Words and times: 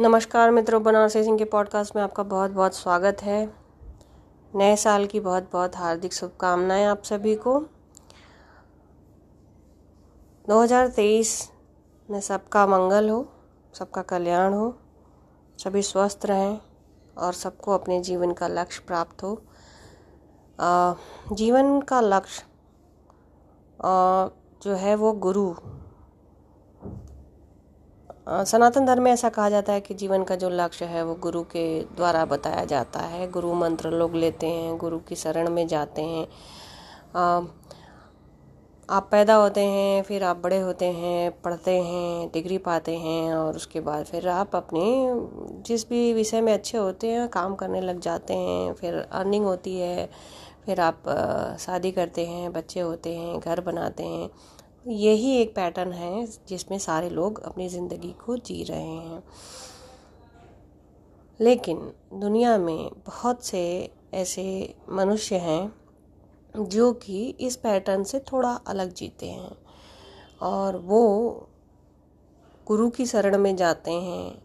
नमस्कार 0.00 0.50
मित्रों, 0.50 0.82
बनारसी 0.82 1.24
सिंह 1.24 1.38
के 1.38 1.44
पॉडकास्ट 1.44 1.96
में 1.96 2.02
आपका 2.02 2.22
बहुत 2.22 2.50
बहुत 2.50 2.74
स्वागत 2.74 3.16
है। 3.22 3.54
नए 4.54 4.76
साल 4.76 5.06
की 5.06 5.20
बहुत 5.20 5.50
बहुत 5.52 5.76
हार्दिक 5.76 6.12
शुभकामनाएँ 6.12 6.84
आप 6.84 7.02
सभी 7.02 7.34
को। 7.34 7.58
2023 10.48 11.50
में 12.10 12.20
सबका 12.20 12.66
मंगल 12.66 13.10
हो, 13.10 13.28
सबका 13.74 14.02
कल्याण 14.02 14.54
हो, 14.54 14.74
सभी 15.58 15.82
स्वस्थ 15.82 16.26
रहें 16.26 16.60
और 17.18 17.32
सबको 17.32 17.72
अपने 17.72 18.00
जीवन 18.00 18.32
का 18.32 18.48
लक्ष्य 18.48 18.82
प्राप्त 18.86 19.22
हो। 19.22 19.42
जीवन 21.32 21.80
का 21.80 22.00
लक्ष्य 22.00 22.46
जो 24.62 24.74
है 24.74 24.94
वो 24.94 25.12
गुरु 25.12 25.54
सनातन 28.26 28.86
धर्म 28.86 29.02
में 29.02 29.10
ऐसा 29.12 29.28
कहा 29.28 29.48
जाता 29.50 29.72
है 29.72 29.80
कि 29.80 29.94
जीवन 29.94 30.24
का 30.24 30.34
जो 30.36 30.48
लक्ष्य 30.48 30.84
है 30.84 31.02
वो 31.04 31.14
गुरु 31.14 31.42
के 31.42 31.64
द्वारा 31.96 32.24
बताया 32.24 32.64
जाता 32.64 33.00
है। 33.00 33.30
गुरु 33.30 33.52
मंत्र 33.54 33.90
लोग 33.90 34.14
लेते 34.14 34.46
हैं, 34.46 34.76
गुरु 34.78 34.98
की 34.98 35.14
शरण 35.14 35.50
में 35.50 35.66
जाते 35.66 36.02
हैं। 36.02 36.26
आप 38.88 39.08
पैदा 39.10 39.34
होते 39.34 39.60
हैं, 39.60 40.02
फिर 40.02 40.24
आप 40.24 40.36
बड़े 40.36 40.60
होते 40.60 40.86
हैं, 40.86 41.30
पढ़ते 41.42 41.76
हैं, 41.80 42.30
डिग्री 42.32 42.58
पाते 42.58 42.96
हैं 42.96 43.34
और 43.34 43.56
उसके 43.56 43.80
बाद 43.80 44.04
फिर 44.04 44.28
आप 44.28 44.56
अपने 44.56 44.84
जिस 45.66 45.88
भी 45.88 46.12
विषय 46.12 46.40
में 46.40 46.52
अच्छे 46.54 46.78
होते 46.78 47.06
हैं, 47.06 47.28
काम 47.28 47.54
करने 47.54 47.80
लग 47.80 48.00
जाते 48.00 48.34
हैं, 48.34 48.72
फिर 48.72 48.94
अर्निंग 49.12 49.44
होती 49.44 49.78
है, 49.78 50.08
फिर 50.66 50.80
आप 50.80 51.02
शादी 51.60 51.90
करते 51.90 52.26
हैं, 52.26 52.52
बच्चे 52.52 52.80
होते 52.80 53.14
हैं, 53.14 53.38
घर 53.40 53.60
बनाते 53.60 54.02
हैं। 54.02 54.30
यही 54.86 55.36
एक 55.36 55.54
पैटर्न 55.54 55.92
है 55.92 56.26
जिसमें 56.48 56.78
सारे 56.78 57.10
लोग 57.10 57.40
अपनी 57.40 57.68
ज़िंदगी 57.68 58.12
को 58.26 58.36
जी 58.36 58.62
रहे 58.64 58.80
हैं। 58.80 59.22
लेकिन 61.40 61.92
दुनिया 62.14 62.58
में 62.58 62.90
बहुत 63.06 63.44
से 63.44 63.90
ऐसे 64.14 64.74
मनुष्य 64.88 65.36
हैं 65.36 65.72
जो 66.66 66.92
कि 66.92 67.28
इस 67.40 67.56
पैटर्न 67.56 68.04
से 68.04 68.20
थोड़ा 68.20 68.52
अलग 68.66 68.92
जीते 68.94 69.26
हैं 69.26 69.56
और 70.42 70.76
वो 70.76 71.06
गुरु 72.66 72.90
की 72.90 73.06
शरण 73.06 73.38
में 73.38 73.56
जाते 73.56 73.90
हैं 73.90 74.42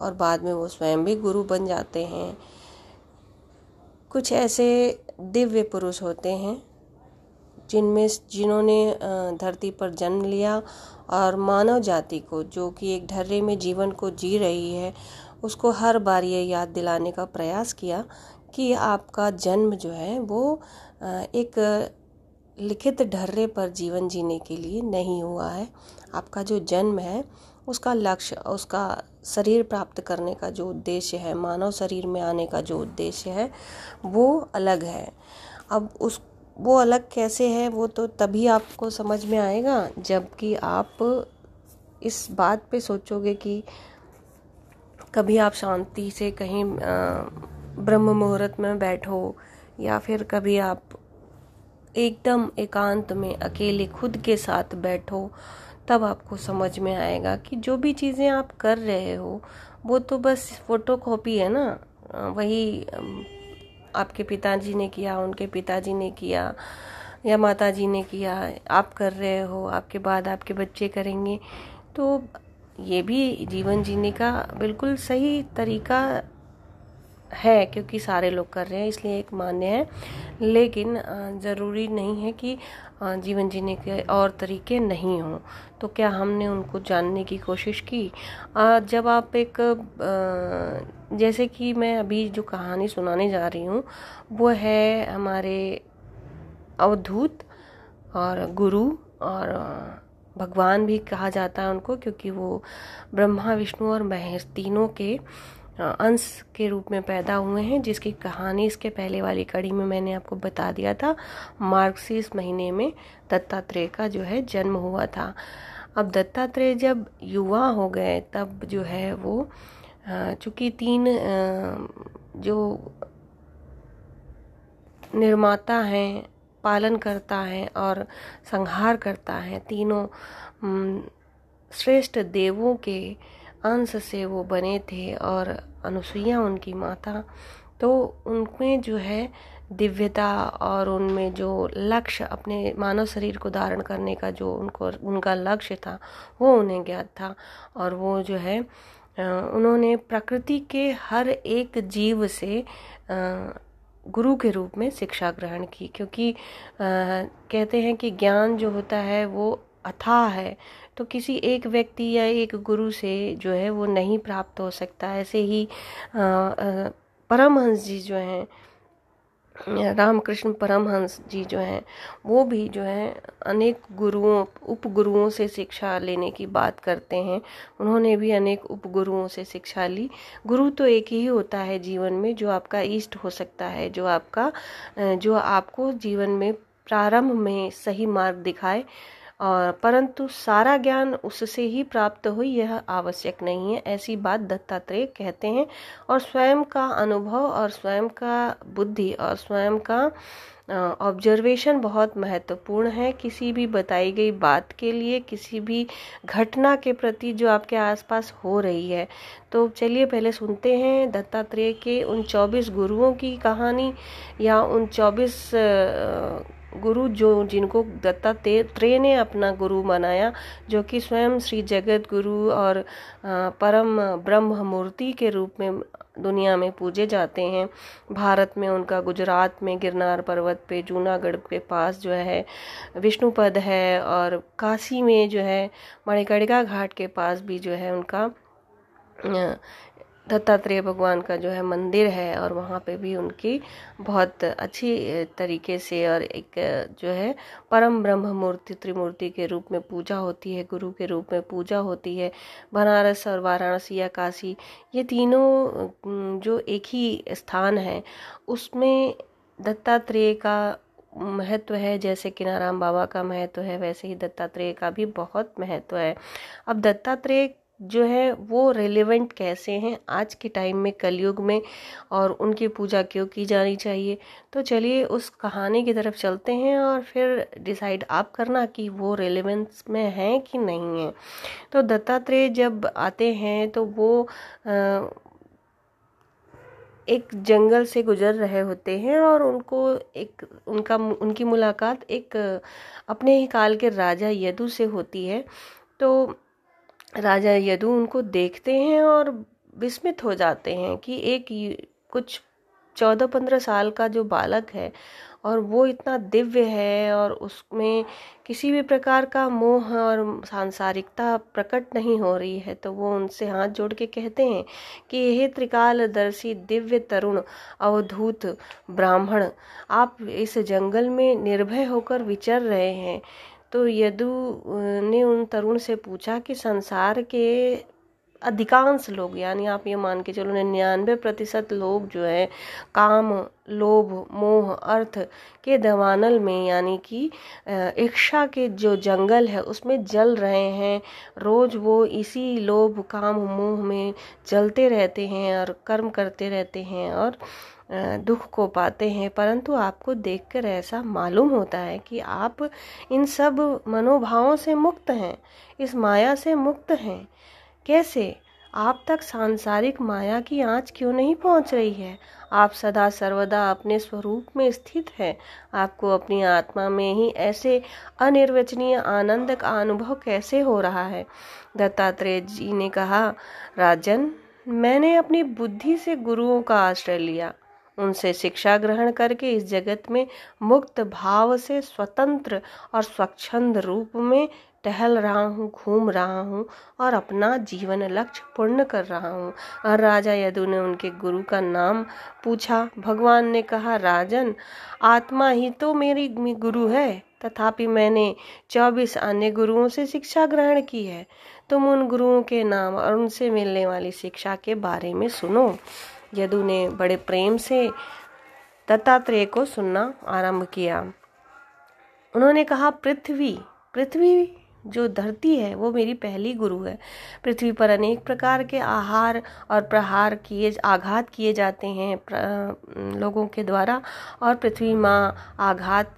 और 0.00 0.14
बाद 0.14 0.42
में 0.42 0.52
वो 0.52 0.68
स्वयं 0.68 1.04
भी 1.04 1.16
गुरु 1.16 1.44
बन 1.44 1.66
जाते 1.66 2.04
हैं। 2.04 2.36
कुछ 4.10 4.32
ऐसे 4.32 5.04
दिव्य 5.20 5.62
पुरुष 5.62 6.02
होते 6.02 6.32
हैं 6.32 6.69
जिनमें 7.70 8.06
जिन्होंने 8.30 8.98
धरती 9.40 9.70
पर 9.70 9.94
जन्म 9.94 10.24
लिया 10.24 10.62
और 11.10 11.36
मानव 11.38 11.78
जाति 11.80 12.18
को, 12.20 12.42
जो 12.42 12.70
कि 12.70 12.94
एक 12.94 13.06
ढर्रे 13.06 13.40
में 13.40 13.58
जीवन 13.58 13.90
को 13.92 14.10
जी 14.12 14.36
रही 14.38 14.74
है, 14.74 14.92
उसको 15.42 15.70
हर 15.70 15.98
बार 16.00 16.24
ये 16.24 16.42
याद 16.42 16.68
दिलाने 16.68 17.10
का 17.12 17.24
प्रयास 17.26 17.72
किया 17.72 18.04
कि 18.54 18.72
आपका 18.74 19.30
जन्म 19.30 19.74
जो 19.74 19.90
है 19.90 20.18
वो 20.20 20.60
एक 21.02 21.58
लिखित 22.58 23.02
ढर्रे 23.02 23.46
पर 23.46 23.68
जीवन 23.70 24.08
जीने 24.08 24.38
के 24.38 24.56
लिए 24.56 24.80
नहीं 24.80 25.22
हुआ 25.22 25.48
है। 25.48 25.68
आपका 26.14 26.42
जो 26.42 26.58
जन्म 26.60 26.98
है, 26.98 27.24
उसका 27.68 27.92
लक्ष्य, 27.94 28.36
उसका 28.36 29.02
शरीर 29.24 29.62
प्राप्त 29.62 30.00
करने 30.00 30.34
का 30.34 30.50
जो 30.50 30.68
उद्देश्य 30.68 31.16
है, 31.16 31.34
मानव 31.34 31.70
शरीर 31.70 32.06
में 32.06 32.20
आने 32.20 32.46
का 32.46 32.60
जो 32.60 32.78
उद्देश्य 32.78 33.30
है, 33.30 33.50
वो 34.04 34.48
अलग 34.54 34.84
है। 34.84 35.12
अब 35.70 35.88
उस 36.00 36.20
वो 36.60 36.76
अलग 36.76 37.08
कैसे 37.12 37.48
है, 37.48 37.68
वो 37.68 37.86
तो 37.86 38.06
तभी 38.06 38.46
आपको 38.48 38.90
समझ 38.90 39.24
में 39.24 39.38
आएगा, 39.38 39.88
जबकि 39.98 40.54
आप 40.54 41.26
इस 42.02 42.26
बात 42.30 42.64
पे 42.70 42.80
सोचोगे 42.80 43.34
कि 43.34 43.62
कभी 45.14 45.36
आप 45.38 45.52
शांति 45.52 46.10
से 46.10 46.30
कहीं 46.32 46.64
ब्रह्म 46.64 48.16
मुहूर्त 48.16 48.60
में 48.60 48.78
बैठो, 48.78 49.36
या 49.80 49.98
फिर 49.98 50.22
कभी 50.24 50.56
आप 50.58 50.82
एकदम 51.96 52.48
एकांत 52.58 53.12
में 53.12 53.34
अकेले 53.34 53.86
खुद 53.88 54.16
के 54.16 54.36
साथ 54.36 54.74
बैठो, 54.82 55.30
तब 55.88 56.04
आपको 56.04 56.36
समझ 56.36 56.78
में 56.78 56.94
आएगा 56.94 57.36
कि 57.38 57.56
जो 57.56 57.76
भी 57.76 57.92
चीज़ें 57.92 58.28
आप 58.28 58.52
कर 58.60 58.78
रहे 58.78 59.14
हो, 59.14 59.40
वो 59.86 59.98
तो 59.98 60.18
बस 60.18 60.50
फ़ोटो 60.66 60.96
कॉपी 60.98 61.36
है 61.38 61.48
ना 61.48 62.30
वही 62.30 62.86
आपके 63.96 64.22
पिताजी 64.22 64.74
ने 64.74 64.88
किया, 64.88 65.18
उनके 65.18 65.46
पिताजी 65.46 65.94
ने 65.94 66.10
किया, 66.10 66.54
या 67.26 67.38
माता 67.38 67.70
जी 67.70 67.86
ने 67.86 68.02
किया, 68.02 68.52
आप 68.70 68.92
कर 68.94 69.12
रहे 69.12 69.40
हो, 69.40 69.66
आपके 69.66 69.98
बाद 69.98 70.28
आपके 70.28 70.54
बच्चे 70.54 70.88
करेंगे। 70.88 71.38
तो 71.96 72.22
ये 72.80 73.02
भी 73.02 73.46
जीवन 73.46 73.82
जीने 73.82 74.10
का 74.10 74.30
बिल्कुल 74.58 74.96
सही 74.96 75.42
तरीका 75.56 76.00
है, 77.34 77.66
क्योंकि 77.66 77.98
सारे 77.98 78.30
लोग 78.30 78.52
कर 78.52 78.66
रहे 78.66 78.80
हैं, 78.80 78.88
इसलिए 78.88 79.18
एक 79.18 79.32
मान्य 79.32 79.66
है। 79.66 79.88
लेकिन 80.42 80.96
ज़रूरी 81.42 81.86
नहीं 81.88 82.22
है 82.22 82.32
कि 82.32 82.56
जीवन 83.02 83.48
जीने 83.48 83.74
के 83.76 84.00
और 84.02 84.30
तरीके 84.30 84.78
नहीं 84.80 85.20
हों। 85.22 85.38
तो 85.80 85.88
क्या 85.88 86.08
हमने 86.08 86.46
उनको 86.48 86.80
जानने 86.80 87.24
की 87.24 87.38
कोशिश 87.38 87.80
की? 87.80 88.10
जब 88.58 89.08
आप 89.08 89.36
एक 89.36 89.56
जैसे 91.12 91.46
कि 91.46 91.72
मैं 91.74 91.96
अभी 91.98 92.28
जो 92.28 92.42
कहानी 92.42 92.88
सुनाने 92.88 93.30
जा 93.30 93.46
रही 93.48 93.64
हूँ, 93.64 93.82
वो 94.32 94.48
है 94.48 95.06
हमारे 95.06 95.82
अवधूत 96.80 97.38
और 98.16 98.46
गुरु 98.54 98.86
और 99.22 99.48
भगवान 100.36 100.84
भी 100.86 100.98
कहा 101.00 101.28
जाता 101.30 101.62
है 101.62 101.70
उनको, 101.70 101.96
क्योंकि 101.96 102.30
वो 102.30 102.62
ब्रह्मा, 103.14 103.54
विष्णु 103.54 103.88
और 103.92 104.02
महेश 104.02 104.44
तीनों 104.56 104.86
के 104.90 105.18
अंश 105.78 106.44
के 106.54 106.68
रूप 106.68 106.90
में 106.90 107.02
पैदा 107.02 107.34
हुए 107.34 107.62
हैं, 107.62 107.80
जिसकी 107.82 108.12
कहानी 108.12 108.66
इसके 108.66 108.88
पहले 108.90 109.20
वाली 109.22 109.44
कड़ी 109.44 109.70
में 109.72 109.84
मैंने 109.84 110.12
आपको 110.12 110.36
बता 110.36 110.70
दिया 110.72 110.94
था। 110.94 111.14
मार्क्सिस 111.60 112.34
महीने 112.36 112.70
में 112.70 112.92
दत्तात्रेय 113.30 113.86
का 113.86 114.08
जो 114.08 114.22
है 114.22 114.42
जन्म 114.42 114.76
हुआ 114.76 115.06
था। 115.06 115.34
अब 115.96 116.10
दत्तात्रेय 116.10 116.74
जब 116.74 117.06
युवा 117.22 117.66
हो 117.68 117.88
गए, 117.88 118.20
तब 118.34 118.64
जो 118.64 118.82
है 118.82 119.12
वो 119.14 119.48
चूँकि 120.08 120.70
तीन 120.70 121.04
जो 122.36 122.56
निर्माता 125.14 125.74
हैं, 125.74 126.22
पालन 126.64 126.96
करता 126.96 127.36
है 127.36 127.66
और 127.76 128.06
संहार 128.50 128.96
करता 128.96 129.34
है, 129.34 129.58
तीनों 129.58 130.06
श्रेष्ठ 131.70 132.18
देवों 132.18 132.74
के 132.76 133.16
अंश 133.64 133.96
से 134.02 134.24
वो 134.24 134.42
बने 134.44 134.78
थे 134.92 135.14
और 135.14 135.48
अनुसुईया 135.84 136.40
उनकी 136.40 136.72
माता। 136.72 137.22
तो 137.80 137.90
उनमें 138.26 138.80
जो 138.80 138.96
है 138.96 139.28
दिव्यता 139.72 140.32
और 140.62 140.88
उनमें 140.88 141.32
जो 141.34 141.68
लक्ष्य 141.76 142.24
अपने 142.24 142.72
मानव 142.78 143.04
शरीर 143.06 143.36
को 143.36 143.50
धारण 143.50 143.80
करने 143.80 144.14
का 144.14 144.30
जो 144.30 144.54
उनको, 144.54 144.90
उनका 145.08 145.34
लक्ष्य 145.34 145.74
था, 145.76 145.98
वो 146.40 146.54
उन्हें 146.58 146.82
ज्ञात 146.84 147.06
था। 147.20 147.34
और 147.76 147.94
वो 147.94 148.20
जो 148.22 148.36
है 148.36 148.60
उन्होंने 148.60 149.94
प्रकृति 149.96 150.58
के 150.70 150.90
हर 151.00 151.28
एक 151.28 151.78
जीव 151.88 152.26
से 152.26 152.64
गुरु 153.10 154.34
के 154.36 154.50
रूप 154.50 154.76
में 154.78 154.90
शिक्षा 154.90 155.30
ग्रहण 155.30 155.66
की। 155.72 155.86
क्योंकि 155.94 156.34
कहते 156.80 157.80
हैं 157.82 157.96
कि 157.96 158.10
ज्ञान 158.10 158.56
जो 158.56 158.70
होता 158.70 158.96
है 158.96 159.24
वो 159.26 159.50
अथाह 159.84 160.26
है 160.28 160.56
तो 160.96 161.04
किसी 161.06 161.36
एक 161.44 161.66
व्यक्ति 161.66 162.10
या 162.12 162.24
एक 162.24 162.54
गुरु 162.62 162.90
से 162.92 163.12
जो 163.36 163.50
है 163.52 163.70
वो 163.70 163.86
नहीं 163.88 164.18
प्राप्त 164.20 164.60
हो 164.60 164.70
सकता। 164.72 165.14
ऐसे 165.16 165.38
ही 165.40 165.66
परमहंस 166.16 167.84
जी 167.84 167.98
जो 168.00 168.14
हैं, 168.14 168.46
रामकृष्ण 169.96 170.52
परमहंस 170.52 171.20
जी 171.30 171.44
जो 171.44 171.58
हैं, 171.58 171.82
वो 172.26 172.44
भी 172.44 172.68
जो 172.68 172.82
है 172.82 173.22
अनेक 173.46 173.82
गुरुओं 173.92 174.44
उप 174.68 174.86
गुरुओं 174.88 175.28
से 175.30 175.48
शिक्षा 175.48 175.98
लेने 175.98 176.30
की 176.30 176.46
बात 176.48 176.80
करते 176.80 177.16
हैं। 177.16 177.40
उन्होंने 177.80 178.16
भी 178.16 178.30
अनेक 178.30 178.64
उप 178.66 178.86
गुरुओं 178.88 179.26
से 179.28 179.44
शिक्षा 179.44 179.86
ली। 179.86 180.08
गुरु 180.46 180.68
तो 180.70 180.86
एक 180.86 181.06
ही 181.10 181.24
होता 181.26 181.58
है 181.60 181.78
जीवन 181.78 182.12
में 182.14 182.34
जो 182.34 182.50
आपका 182.50 182.80
इष्ट 182.80 183.16
हो 183.16 183.30
सकता 183.30 183.66
है, 183.66 183.88
जो 183.90 184.06
आपका 184.06 184.50
जो 184.98 185.34
आपको 185.34 185.92
जीवन 185.94 186.30
में 186.30 186.52
प्रारंभ 186.52 187.32
में 187.34 187.70
सही 187.70 188.06
मार्ग 188.08 188.36
दिखाए। 188.38 188.84
और 189.40 189.72
परंतु 189.72 190.28
सारा 190.28 190.76
ज्ञान 190.76 191.14
उससे 191.14 191.62
ही 191.62 191.82
प्राप्त 191.82 192.26
हुई, 192.26 192.48
यह 192.48 192.74
आवश्यक 192.88 193.42
नहीं 193.42 193.74
है। 193.74 193.82
ऐसी 193.86 194.16
बात 194.16 194.40
दत्तात्रेय 194.40 195.06
कहते 195.06 195.48
हैं। 195.48 195.66
और 196.10 196.18
स्वयं 196.18 196.64
का 196.64 196.84
अनुभव 196.86 197.46
और 197.46 197.70
स्वयं 197.70 198.08
का 198.08 198.56
बुद्धि 198.74 199.12
और 199.12 199.34
स्वयं 199.34 199.78
का 199.78 200.10
ऑब्जर्वेशन 201.00 201.80
बहुत 201.80 202.16
महत्वपूर्ण 202.16 202.88
है। 202.88 203.12
किसी 203.12 203.52
भी 203.52 203.66
बताई 203.66 204.12
गई 204.12 204.30
बात 204.32 204.72
के 204.72 204.92
लिए, 204.92 205.20
किसी 205.20 205.60
भी 205.60 205.86
घटना 206.26 206.76
के 206.76 206.92
प्रति 206.92 207.32
जो 207.32 207.48
आपके 207.48 207.76
आसपास 207.76 208.32
हो 208.44 208.60
रही 208.60 208.90
है। 208.90 209.08
तो 209.52 209.68
चलिए 209.68 210.06
पहले 210.06 210.32
सुनते 210.32 210.76
हैं 210.76 211.10
दत्तात्रेय 211.10 211.72
के 211.72 212.02
उन 212.02 212.22
24 212.22 212.70
गुरुओं 212.70 213.12
की 213.12 213.36
कहानी 213.36 213.92
या 214.40 214.62
उन 214.62 214.86
24 214.86 215.50
गुरु 216.76 217.08
जो 217.08 217.44
जिनको 217.44 217.82
दत्तात्रेय 218.02 218.98
ने 218.98 219.14
अपना 219.14 219.50
गुरु 219.52 219.82
बनाया, 219.82 220.32
जो 220.70 220.82
कि 220.82 221.00
स्वयं 221.00 221.38
श्री 221.38 221.62
जगत 221.62 222.08
गुरु 222.10 222.50
और 222.50 222.84
परम 223.60 224.00
ब्रह्म 224.16 224.66
मूर्ति 224.66 225.12
के 225.12 225.30
रूप 225.30 225.60
में 225.60 225.80
दुनिया 226.18 226.56
में 226.56 226.70
पूजे 226.72 227.06
जाते 227.06 227.42
हैं। 227.42 227.68
भारत 228.12 228.54
में 228.58 228.68
उनका, 228.68 229.00
गुजरात 229.00 229.62
में 229.62 229.78
गिरनार 229.78 230.20
पर्वत 230.20 230.62
पे, 230.68 230.82
जूनागढ़ 230.82 231.36
के 231.36 231.58
पास 231.58 231.98
जो 232.00 232.10
है, 232.10 232.44
विष्णुपद 232.96 233.58
है 233.58 234.00
और 234.02 234.42
काशी 234.58 235.02
में 235.02 235.28
जो 235.28 235.40
है, 235.40 235.70
मणिकर्णिका 236.08 236.62
घाट 236.62 236.92
के 236.92 237.06
पास 237.06 237.40
भी 237.40 237.58
जो 237.58 237.70
है 237.70 237.92
उनका 237.92 238.30
दत्तात्रेय 240.30 240.80
भगवान 240.82 241.20
का 241.20 241.36
जो 241.36 241.48
है 241.48 241.62
मंदिर 241.62 242.06
है 242.06 242.36
और 242.40 242.52
वहाँ 242.52 242.78
पे 242.86 242.96
भी 242.96 243.14
उनकी 243.16 243.60
बहुत 244.00 244.44
अच्छी 244.44 245.24
तरीके 245.38 245.78
से 245.78 246.06
और 246.08 246.22
एक 246.22 246.58
जो 247.00 247.08
है 247.08 247.34
परम 247.70 248.02
ब्रह्म 248.02 248.32
मूर्ति 248.36 248.74
त्रिमूर्ति 248.74 249.30
के 249.30 249.46
रूप 249.46 249.72
में 249.72 249.80
पूजा 249.80 250.16
होती 250.16 250.54
है, 250.54 250.64
गुरु 250.64 250.90
के 250.90 251.06
रूप 251.06 251.32
में 251.32 251.42
पूजा 251.42 251.78
होती 251.78 252.16
है। 252.18 252.30
बनारस 252.74 253.26
और 253.28 253.40
वाराणसी 253.40 253.96
या 253.96 254.08
काशी, 254.08 254.56
ये 254.94 255.04
तीनों 255.04 256.38
जो 256.40 256.58
एक 256.58 256.82
ही 256.86 257.24
स्थान 257.32 257.78
है, 257.78 258.02
उसमें 258.48 259.14
दत्तात्रेय 259.58 260.34
का 260.34 260.78
महत्व 261.16 261.74
है, 261.74 261.98
जैसे 261.98 262.30
किनाराम 262.30 262.80
बाबा 262.80 263.04
का 263.06 263.22
महत्व 263.22 263.60
है, 263.60 263.76
वैसे 263.78 264.08
ही 264.08 264.14
दत्तात्रेय 264.14 264.72
का 264.72 264.90
भी 264.90 265.06
बहुत 265.06 265.54
महत्व 265.60 265.96
है। 265.96 266.14
अब 266.66 266.80
दत्तात्रेय 266.80 267.54
जो 267.80 268.04
है 268.04 268.32
वो 268.32 268.70
रेलेवेंट 268.70 269.32
कैसे 269.32 269.72
हैं 269.72 269.96
आज 270.08 270.34
के 270.34 270.48
टाइम 270.48 270.76
में 270.76 270.92
कलयुग 270.92 271.40
में 271.40 271.60
और 272.12 272.30
उनकी 272.30 272.68
पूजा 272.68 273.02
क्यों 273.02 273.26
की 273.26 273.44
जानी 273.44 273.76
चाहिए। 273.76 274.18
तो 274.52 274.62
चलिए 274.62 275.04
उस 275.04 275.28
कहानी 275.30 275.82
की 275.84 275.94
तरफ़ 275.94 276.16
चलते 276.16 276.52
हैं 276.52 276.78
और 276.78 277.02
फिर 277.02 277.46
डिसाइड 277.60 278.04
आप 278.10 278.30
करना 278.32 278.64
कि 278.66 278.88
वो 278.88 279.14
रेलेवेंस 279.14 279.84
में 279.90 280.04
हैं 280.10 280.40
कि 280.40 280.58
नहीं 280.58 281.04
है। 281.04 281.12
तो 281.72 281.82
दत्तात्रेय 281.82 282.48
जब 282.48 282.86
आते 282.96 283.32
हैं 283.34 283.70
तो 283.70 283.84
वो 283.84 284.22
आ, 284.66 285.00
एक 287.08 287.28
जंगल 287.34 287.84
से 287.84 288.02
गुजर 288.02 288.34
रहे 288.34 288.60
होते 288.60 288.98
हैं 288.98 289.18
और 289.20 289.42
उनको 289.42 289.78
एक 290.16 290.42
उनका 290.66 290.96
उनकी 290.96 291.44
मुलाकात 291.44 292.02
एक 292.10 292.36
अपने 293.08 293.36
ही 293.38 293.46
काल 293.46 293.76
के 293.76 293.88
राजा 293.88 294.28
यदु 294.28 294.68
से 294.68 294.84
होती 294.84 295.26
है। 295.26 295.44
तो 296.00 296.38
राजा 297.12 297.52
यदु 297.52 297.90
उनको 297.90 298.22
देखते 298.22 298.74
हैं 298.74 299.02
और 299.02 299.30
विस्मित 299.78 300.24
हो 300.24 300.34
जाते 300.34 300.74
हैं 300.74 300.96
कि 300.98 301.16
एक 301.24 301.46
कुछ 302.10 302.40
चौदह 302.96 303.26
पंद्रह 303.26 303.58
साल 303.58 303.90
का 303.90 304.08
जो 304.08 304.24
बालक 304.24 304.70
है 304.74 304.92
और 305.44 305.58
वो 305.58 305.84
इतना 305.86 306.16
दिव्य 306.18 306.64
है 306.64 307.12
और 307.14 307.32
उसमें 307.32 308.04
किसी 308.46 308.70
भी 308.72 308.82
प्रकार 308.82 309.26
का 309.26 309.48
मोह 309.48 309.92
और 309.96 310.42
सांसारिकता 310.46 311.36
प्रकट 311.54 311.94
नहीं 311.94 312.18
हो 312.18 312.36
रही 312.36 312.58
है 312.58 312.74
तो 312.74 312.92
वो 312.92 313.14
उनसे 313.16 313.46
हाथ 313.46 313.68
जोड़ 313.68 313.92
के 313.94 314.06
कहते 314.06 314.46
हैं 314.48 314.64
कि 315.10 315.16
यह 315.16 315.48
त्रिकालदर्शी, 315.48 316.54
दिव्य 316.54 316.98
तरुण, 316.98 317.40
अवधूत 317.80 318.46
ब्राह्मण, 318.90 319.48
आप 319.90 320.16
इस 320.22 320.58
जंगल 320.58 321.08
में 321.08 321.34
निर्भय 321.36 321.84
होकर 321.84 322.22
विचर 322.22 322.62
रहे 322.62 322.92
हैं। 322.94 323.20
तो 323.72 323.86
यदु 323.88 324.30
ने 325.10 325.22
उन 325.22 325.44
तरुण 325.44 325.78
से 325.78 325.96
पूछा 325.96 326.38
कि 326.38 326.54
संसार 326.54 327.22
के 327.22 327.48
अधिकांश 328.42 329.08
लोग, 329.10 329.38
यानी 329.38 329.66
आप 329.66 329.86
ये 329.86 329.96
मान 329.96 330.20
के 330.22 330.32
चलो, 330.32 330.52
निन्यानवे 330.52 331.14
प्रतिशत 331.16 331.72
लोग 331.72 332.06
जो 332.08 332.22
है, 332.24 332.46
काम, 332.94 333.32
लोभ, 333.70 334.12
मोह, 334.32 334.72
अर्थ 334.72 335.18
के 335.64 335.78
दवानल 335.78 336.38
में, 336.40 336.66
यानी 336.66 336.96
कि 337.04 337.30
इच्छा 337.68 338.44
के 338.46 338.68
जो 338.68 338.94
जंगल 338.96 339.48
है, 339.48 339.62
उसमें 339.62 340.04
जल 340.04 340.34
रहे 340.36 340.68
हैं। 340.70 341.00
रोज 341.38 341.76
वो 341.76 342.04
इसी 342.06 342.58
लोभ, 342.58 343.00
काम, 343.10 343.40
मोह 343.50 343.82
में 343.84 344.14
जलते 344.48 344.88
रहते 344.88 345.26
हैं 345.26 345.58
और 345.58 345.74
कर्म 345.86 346.08
करते 346.10 346.48
रहते 346.48 346.82
हैं 346.82 347.12
और 347.14 347.36
दुख 347.92 348.48
को 348.50 348.66
पाते 348.66 349.10
हैं, 349.10 349.30
परंतु 349.30 349.74
आपको 349.74 350.14
देखकर 350.14 350.64
ऐसा 350.64 351.02
मालूम 351.02 351.48
होता 351.48 351.78
है 351.78 351.98
कि 351.98 352.18
आप 352.18 352.70
इन 353.12 353.24
सब 353.26 353.82
मनोभावों 353.88 354.56
से 354.56 354.74
मुक्त 354.74 355.10
हैं, 355.10 355.36
इस 355.80 355.94
माया 355.94 356.34
से 356.34 356.54
मुक्त 356.54 356.90
हैं। 356.90 357.28
कैसे? 357.86 358.36
आप 358.74 359.02
तक 359.08 359.22
सांसारिक 359.22 360.00
माया 360.00 360.40
की 360.40 360.60
आँच 360.60 360.92
क्यों 360.96 361.12
नहीं 361.12 361.34
पहुँच 361.34 361.74
रही 361.74 361.92
है? 361.92 362.18
आप 362.52 362.72
सदा 362.72 363.08
सर्वदा 363.10 363.70
अपने 363.70 363.98
स्वरूप 363.98 364.46
में 364.56 364.70
स्थित 364.72 365.10
हैं। 365.18 365.36
आपको 365.74 366.10
अपनी 366.10 366.42
आत्मा 366.42 366.88
में 366.88 367.14
ही 367.14 367.28
ऐसे 367.28 367.82
अनिर्वचनीय 368.18 368.96
आनंद 368.96 369.54
का 369.54 369.70
अनुभव 369.80 370.14
कैसे 370.14 370.60
हो 370.60 370.80
रहा 370.80 371.02
है? 371.02 371.26
दत्तात्रेय 371.76 372.40
जी 372.40 372.72
ने 372.72 372.88
कहा, 372.88 373.34
राजन, 373.78 374.30
मैंने 374.68 375.14
अपनी 375.16 375.42
बुद्धि 375.42 375.96
से 375.96 376.16
गुरुओं 376.16 376.62
का 376.62 376.76
आश्रय 376.76 377.18
लिया। 377.18 377.52
उनसे 378.00 378.32
शिक्षा 378.32 378.76
ग्रहण 378.78 379.10
करके 379.12 379.52
इस 379.52 379.68
जगत 379.68 380.10
में 380.10 380.26
मुक्त 380.62 381.00
भाव 381.00 381.56
से 381.56 381.80
स्वतंत्र 381.82 382.60
और 382.94 383.02
स्वच्छंद 383.02 383.78
रूप 383.78 384.16
में 384.16 384.48
टहल 384.84 385.18
रहा 385.18 385.40
हूँ, 385.40 385.70
घूम 385.70 386.10
रहा 386.10 386.40
हूँ 386.40 386.64
और 387.00 387.14
अपना 387.14 387.56
जीवन 387.56 388.02
लक्ष्य 388.08 388.42
पूर्ण 388.56 388.84
कर 388.84 389.04
रहा 389.04 389.28
हूँ। 389.28 389.52
और 389.86 390.00
राजा 390.00 390.34
यदु 390.34 390.64
ने 390.66 390.78
उनके 390.78 391.10
गुरु 391.10 391.42
का 391.42 391.60
नाम 391.60 392.02
पूछा। 392.44 392.88
भगवान 392.98 393.48
ने 393.48 393.62
कहा, 393.62 393.96
राजन, 393.96 394.54
आत्मा 395.02 395.50
ही 395.50 395.70
तो 395.70 395.92
मेरी 395.94 396.28
गुरु 396.28 396.86
है, 396.88 397.22
तथापि 397.44 397.86
मैंने 397.86 398.34
चौबीस 398.70 399.16
अन्य 399.18 399.50
गुरुओं 399.50 399.88
से 399.88 400.06
शिक्षा 400.06 400.46
ग्रहण 400.46 400.80
की 400.82 401.04
है। 401.04 401.26
तुम 401.70 401.88
उन 401.88 402.06
गुरुओं 402.08 402.42
के 402.42 402.62
नाम 402.64 402.94
और 402.94 403.14
उनसे 403.14 403.50
मिलने 403.50 403.86
वाली 403.86 404.10
शिक्षा 404.12 404.56
के 404.56 404.74
बारे 404.76 405.12
में 405.14 405.28
सुनो। 405.28 405.68
यदु 406.34 406.62
ने 406.62 406.88
बड़े 406.88 407.16
प्रेम 407.16 407.56
से 407.56 407.88
दत्तात्रेय 408.88 409.44
को 409.46 409.64
सुनना 409.64 410.12
आरंभ 410.28 410.66
किया। 410.74 411.00
उन्होंने 412.34 412.64
कहा, 412.64 412.90
पृथ्वी 412.90 413.58
पृथ्वी 413.94 414.56
जो 414.86 415.06
धरती 415.08 415.56
है, 415.56 415.74
वो 415.74 415.90
मेरी 415.92 416.14
पहली 416.14 416.52
गुरु 416.54 416.82
है। 416.82 416.98
पृथ्वी 417.44 417.72
पर 417.72 417.90
अनेक 417.90 418.24
प्रकार 418.24 418.62
के 418.64 418.78
आहार 418.78 419.42
और 419.70 419.80
प्रहार 419.80 420.34
किए, 420.34 420.72
आघात 420.84 421.28
किए 421.30 421.52
जाते 421.52 421.86
हैं 421.86 423.18
लोगों 423.18 423.46
के 423.46 423.64
द्वारा 423.64 424.00
और 424.42 424.54
पृथ्वी 424.54 424.94
माँ 424.94 425.54
आघात 425.60 426.14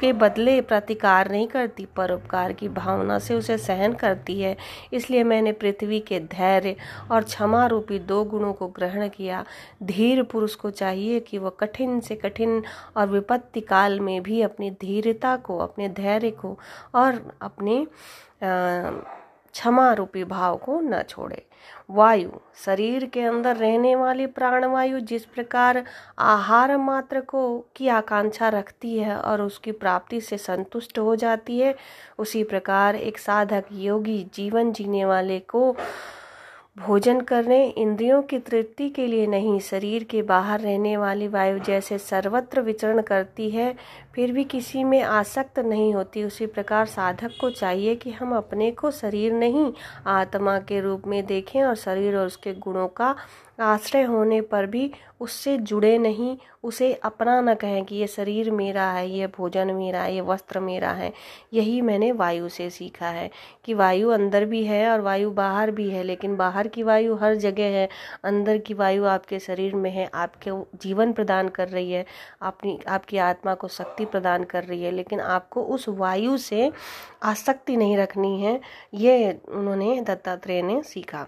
के 0.00 0.12
बदले 0.12 0.60
प्रतिकार 0.60 1.30
नहीं 1.30 1.46
करती, 1.48 1.86
परोपकार 1.96 2.52
की 2.52 2.68
भावना 2.68 3.18
से 3.18 3.34
उसे 3.34 3.56
सहन 3.58 3.92
करती 3.92 4.40
है। 4.40 4.56
इसलिए 4.92 5.24
मैंने 5.24 5.52
पृथ्वी 5.52 6.00
के 6.00 6.20
धैर्य 6.20 6.76
और 7.10 7.24
क्षमा 7.24 7.66
रूपी 7.66 7.98
दो 7.98 8.22
गुणों 8.24 8.52
को 8.52 8.68
ग्रहण 8.68 9.08
किया। 9.08 9.44
धीर 9.82 10.22
पुरुष 10.22 10.54
को 10.54 10.70
चाहिए 10.70 11.20
कि 11.20 11.38
वह 11.38 11.50
कठिन 11.60 12.00
से 12.00 12.14
कठिन 12.14 12.62
और 12.96 13.08
विपत्ति 13.08 13.60
काल 13.60 14.00
में 14.00 14.22
भी 14.22 14.42
अपनी 14.42 14.70
धीरता 14.70 15.36
को, 15.36 15.58
अपने 15.58 15.88
धैर्य 15.88 16.30
को 16.30 16.58
और 16.94 17.20
अपने 17.42 17.86
क्षमा 18.42 19.92
रूपी 19.92 20.24
भाव 20.24 20.56
को 20.56 20.80
न 20.80 21.02
छोड़े। 21.02 21.45
वायु, 21.90 22.30
शरीर 22.64 23.06
के 23.06 23.22
अंदर 23.22 23.56
रहने 23.56 23.94
वाली 23.96 24.26
प्राणवायु 24.26 25.00
जिस 25.00 25.24
प्रकार 25.24 25.82
आहार 26.18 26.76
मात्र 26.76 27.20
को 27.20 27.58
की 27.76 27.88
आकांक्षा 27.88 28.48
रखती 28.48 28.98
है 28.98 29.16
और 29.16 29.42
उसकी 29.42 29.72
प्राप्ति 29.72 30.20
से 30.20 30.38
संतुष्ट 30.38 30.98
हो 30.98 31.16
जाती 31.16 31.58
है, 31.58 31.74
उसी 32.18 32.44
प्रकार 32.44 32.96
एक 32.96 33.18
साधक 33.18 33.64
योगी 33.72 34.26
जीवन 34.34 34.72
जीने 34.72 35.04
वाले 35.04 35.38
को 35.38 35.76
भोजन 36.76 37.20
करने 37.20 37.64
इंद्रियों 37.68 38.22
की 38.22 38.38
तृप्ति 38.38 38.88
के 38.88 39.06
लिए 39.06 39.26
नहीं, 39.26 39.58
शरीर 39.60 40.02
के 40.04 40.20
बाहर 40.22 40.60
रहने 40.60 40.96
वाली 40.96 41.28
वायु 41.28 41.58
जैसे 41.58 41.98
सर्वत्र 41.98 42.60
विचरण 42.60 43.00
करती 43.02 43.48
है, 43.50 43.74
फिर 44.14 44.32
भी 44.32 44.44
किसी 44.44 44.84
में 44.84 45.02
आसक्त 45.02 45.58
नहीं 45.58 45.94
होती। 45.94 46.24
उसी 46.24 46.46
प्रकार 46.46 46.86
साधक 46.86 47.38
को 47.40 47.50
चाहिए 47.50 47.94
कि 47.94 48.10
हम 48.10 48.36
अपने 48.36 48.70
को 48.70 48.90
शरीर 48.90 49.32
नहीं, 49.32 49.72
आत्मा 50.06 50.58
के 50.58 50.80
रूप 50.80 51.06
में 51.06 51.24
देखें 51.26 51.62
और 51.62 51.74
शरीर 51.74 52.16
और 52.16 52.26
उसके 52.26 52.54
गुणों 52.54 52.88
का 52.88 53.14
आश्रय 53.60 54.02
होने 54.02 54.40
पर 54.40 54.66
भी 54.66 54.90
उससे 55.20 55.58
जुड़े 55.58 55.98
नहीं, 55.98 56.36
उसे 56.62 56.92
अपना 56.94 57.40
न 57.40 57.54
कहें 57.54 57.84
कि 57.84 57.96
ये 57.96 58.06
शरीर 58.06 58.50
मेरा 58.50 58.90
है, 58.90 59.10
ये 59.10 59.26
भोजन 59.26 59.70
मेरा 59.70 60.02
है, 60.02 60.14
ये 60.14 60.20
वस्त्र 60.20 60.60
मेरा 60.60 60.90
है। 60.90 61.12
यही 61.52 61.80
मैंने 61.80 62.12
वायु 62.12 62.48
से 62.48 62.70
सीखा 62.70 63.06
है 63.06 63.30
कि 63.64 63.74
वायु 63.74 64.08
अंदर 64.08 64.44
भी 64.44 64.64
है 64.64 64.88
और 64.88 65.00
वायु 65.00 65.30
बाहर 65.30 65.70
भी 65.70 65.90
है, 65.90 66.02
लेकिन 66.02 66.36
बाहर 66.36 66.68
की 66.68 66.82
वायु 66.82 67.14
हर 67.14 67.34
जगह 67.34 67.64
है। 67.64 67.88
अंदर 68.24 68.58
की 68.58 68.74
वायु 68.74 69.04
आपके 69.04 69.38
शरीर 69.38 69.74
में 69.74 69.90
है, 69.90 70.10
आपके 70.14 70.50
जीवन 70.78 71.12
प्रदान 71.12 71.48
कर 71.48 71.68
रही 71.68 71.92
है 71.92 72.04
अपनी 72.42 72.78
आपकी 72.88 73.18
आत्मा 73.18 73.54
को 73.54 73.68
शक्ति 73.68 74.04
प्रदान 74.04 74.44
कर 74.44 74.64
रही 74.64 74.82
है, 74.82 74.90
लेकिन 74.90 75.20
आपको 75.20 75.62
उस 75.62 75.88
वायु 75.88 76.36
से 76.36 76.72
आसक्ति 77.22 77.76
नहीं 77.76 77.96
रखनी 77.96 78.40
है। 78.40 78.60
ये 78.94 79.40
उन्होंने 79.48 80.00
दत्तात्रेय 80.00 80.62
ने 80.62 80.82
सीखा। 80.82 81.26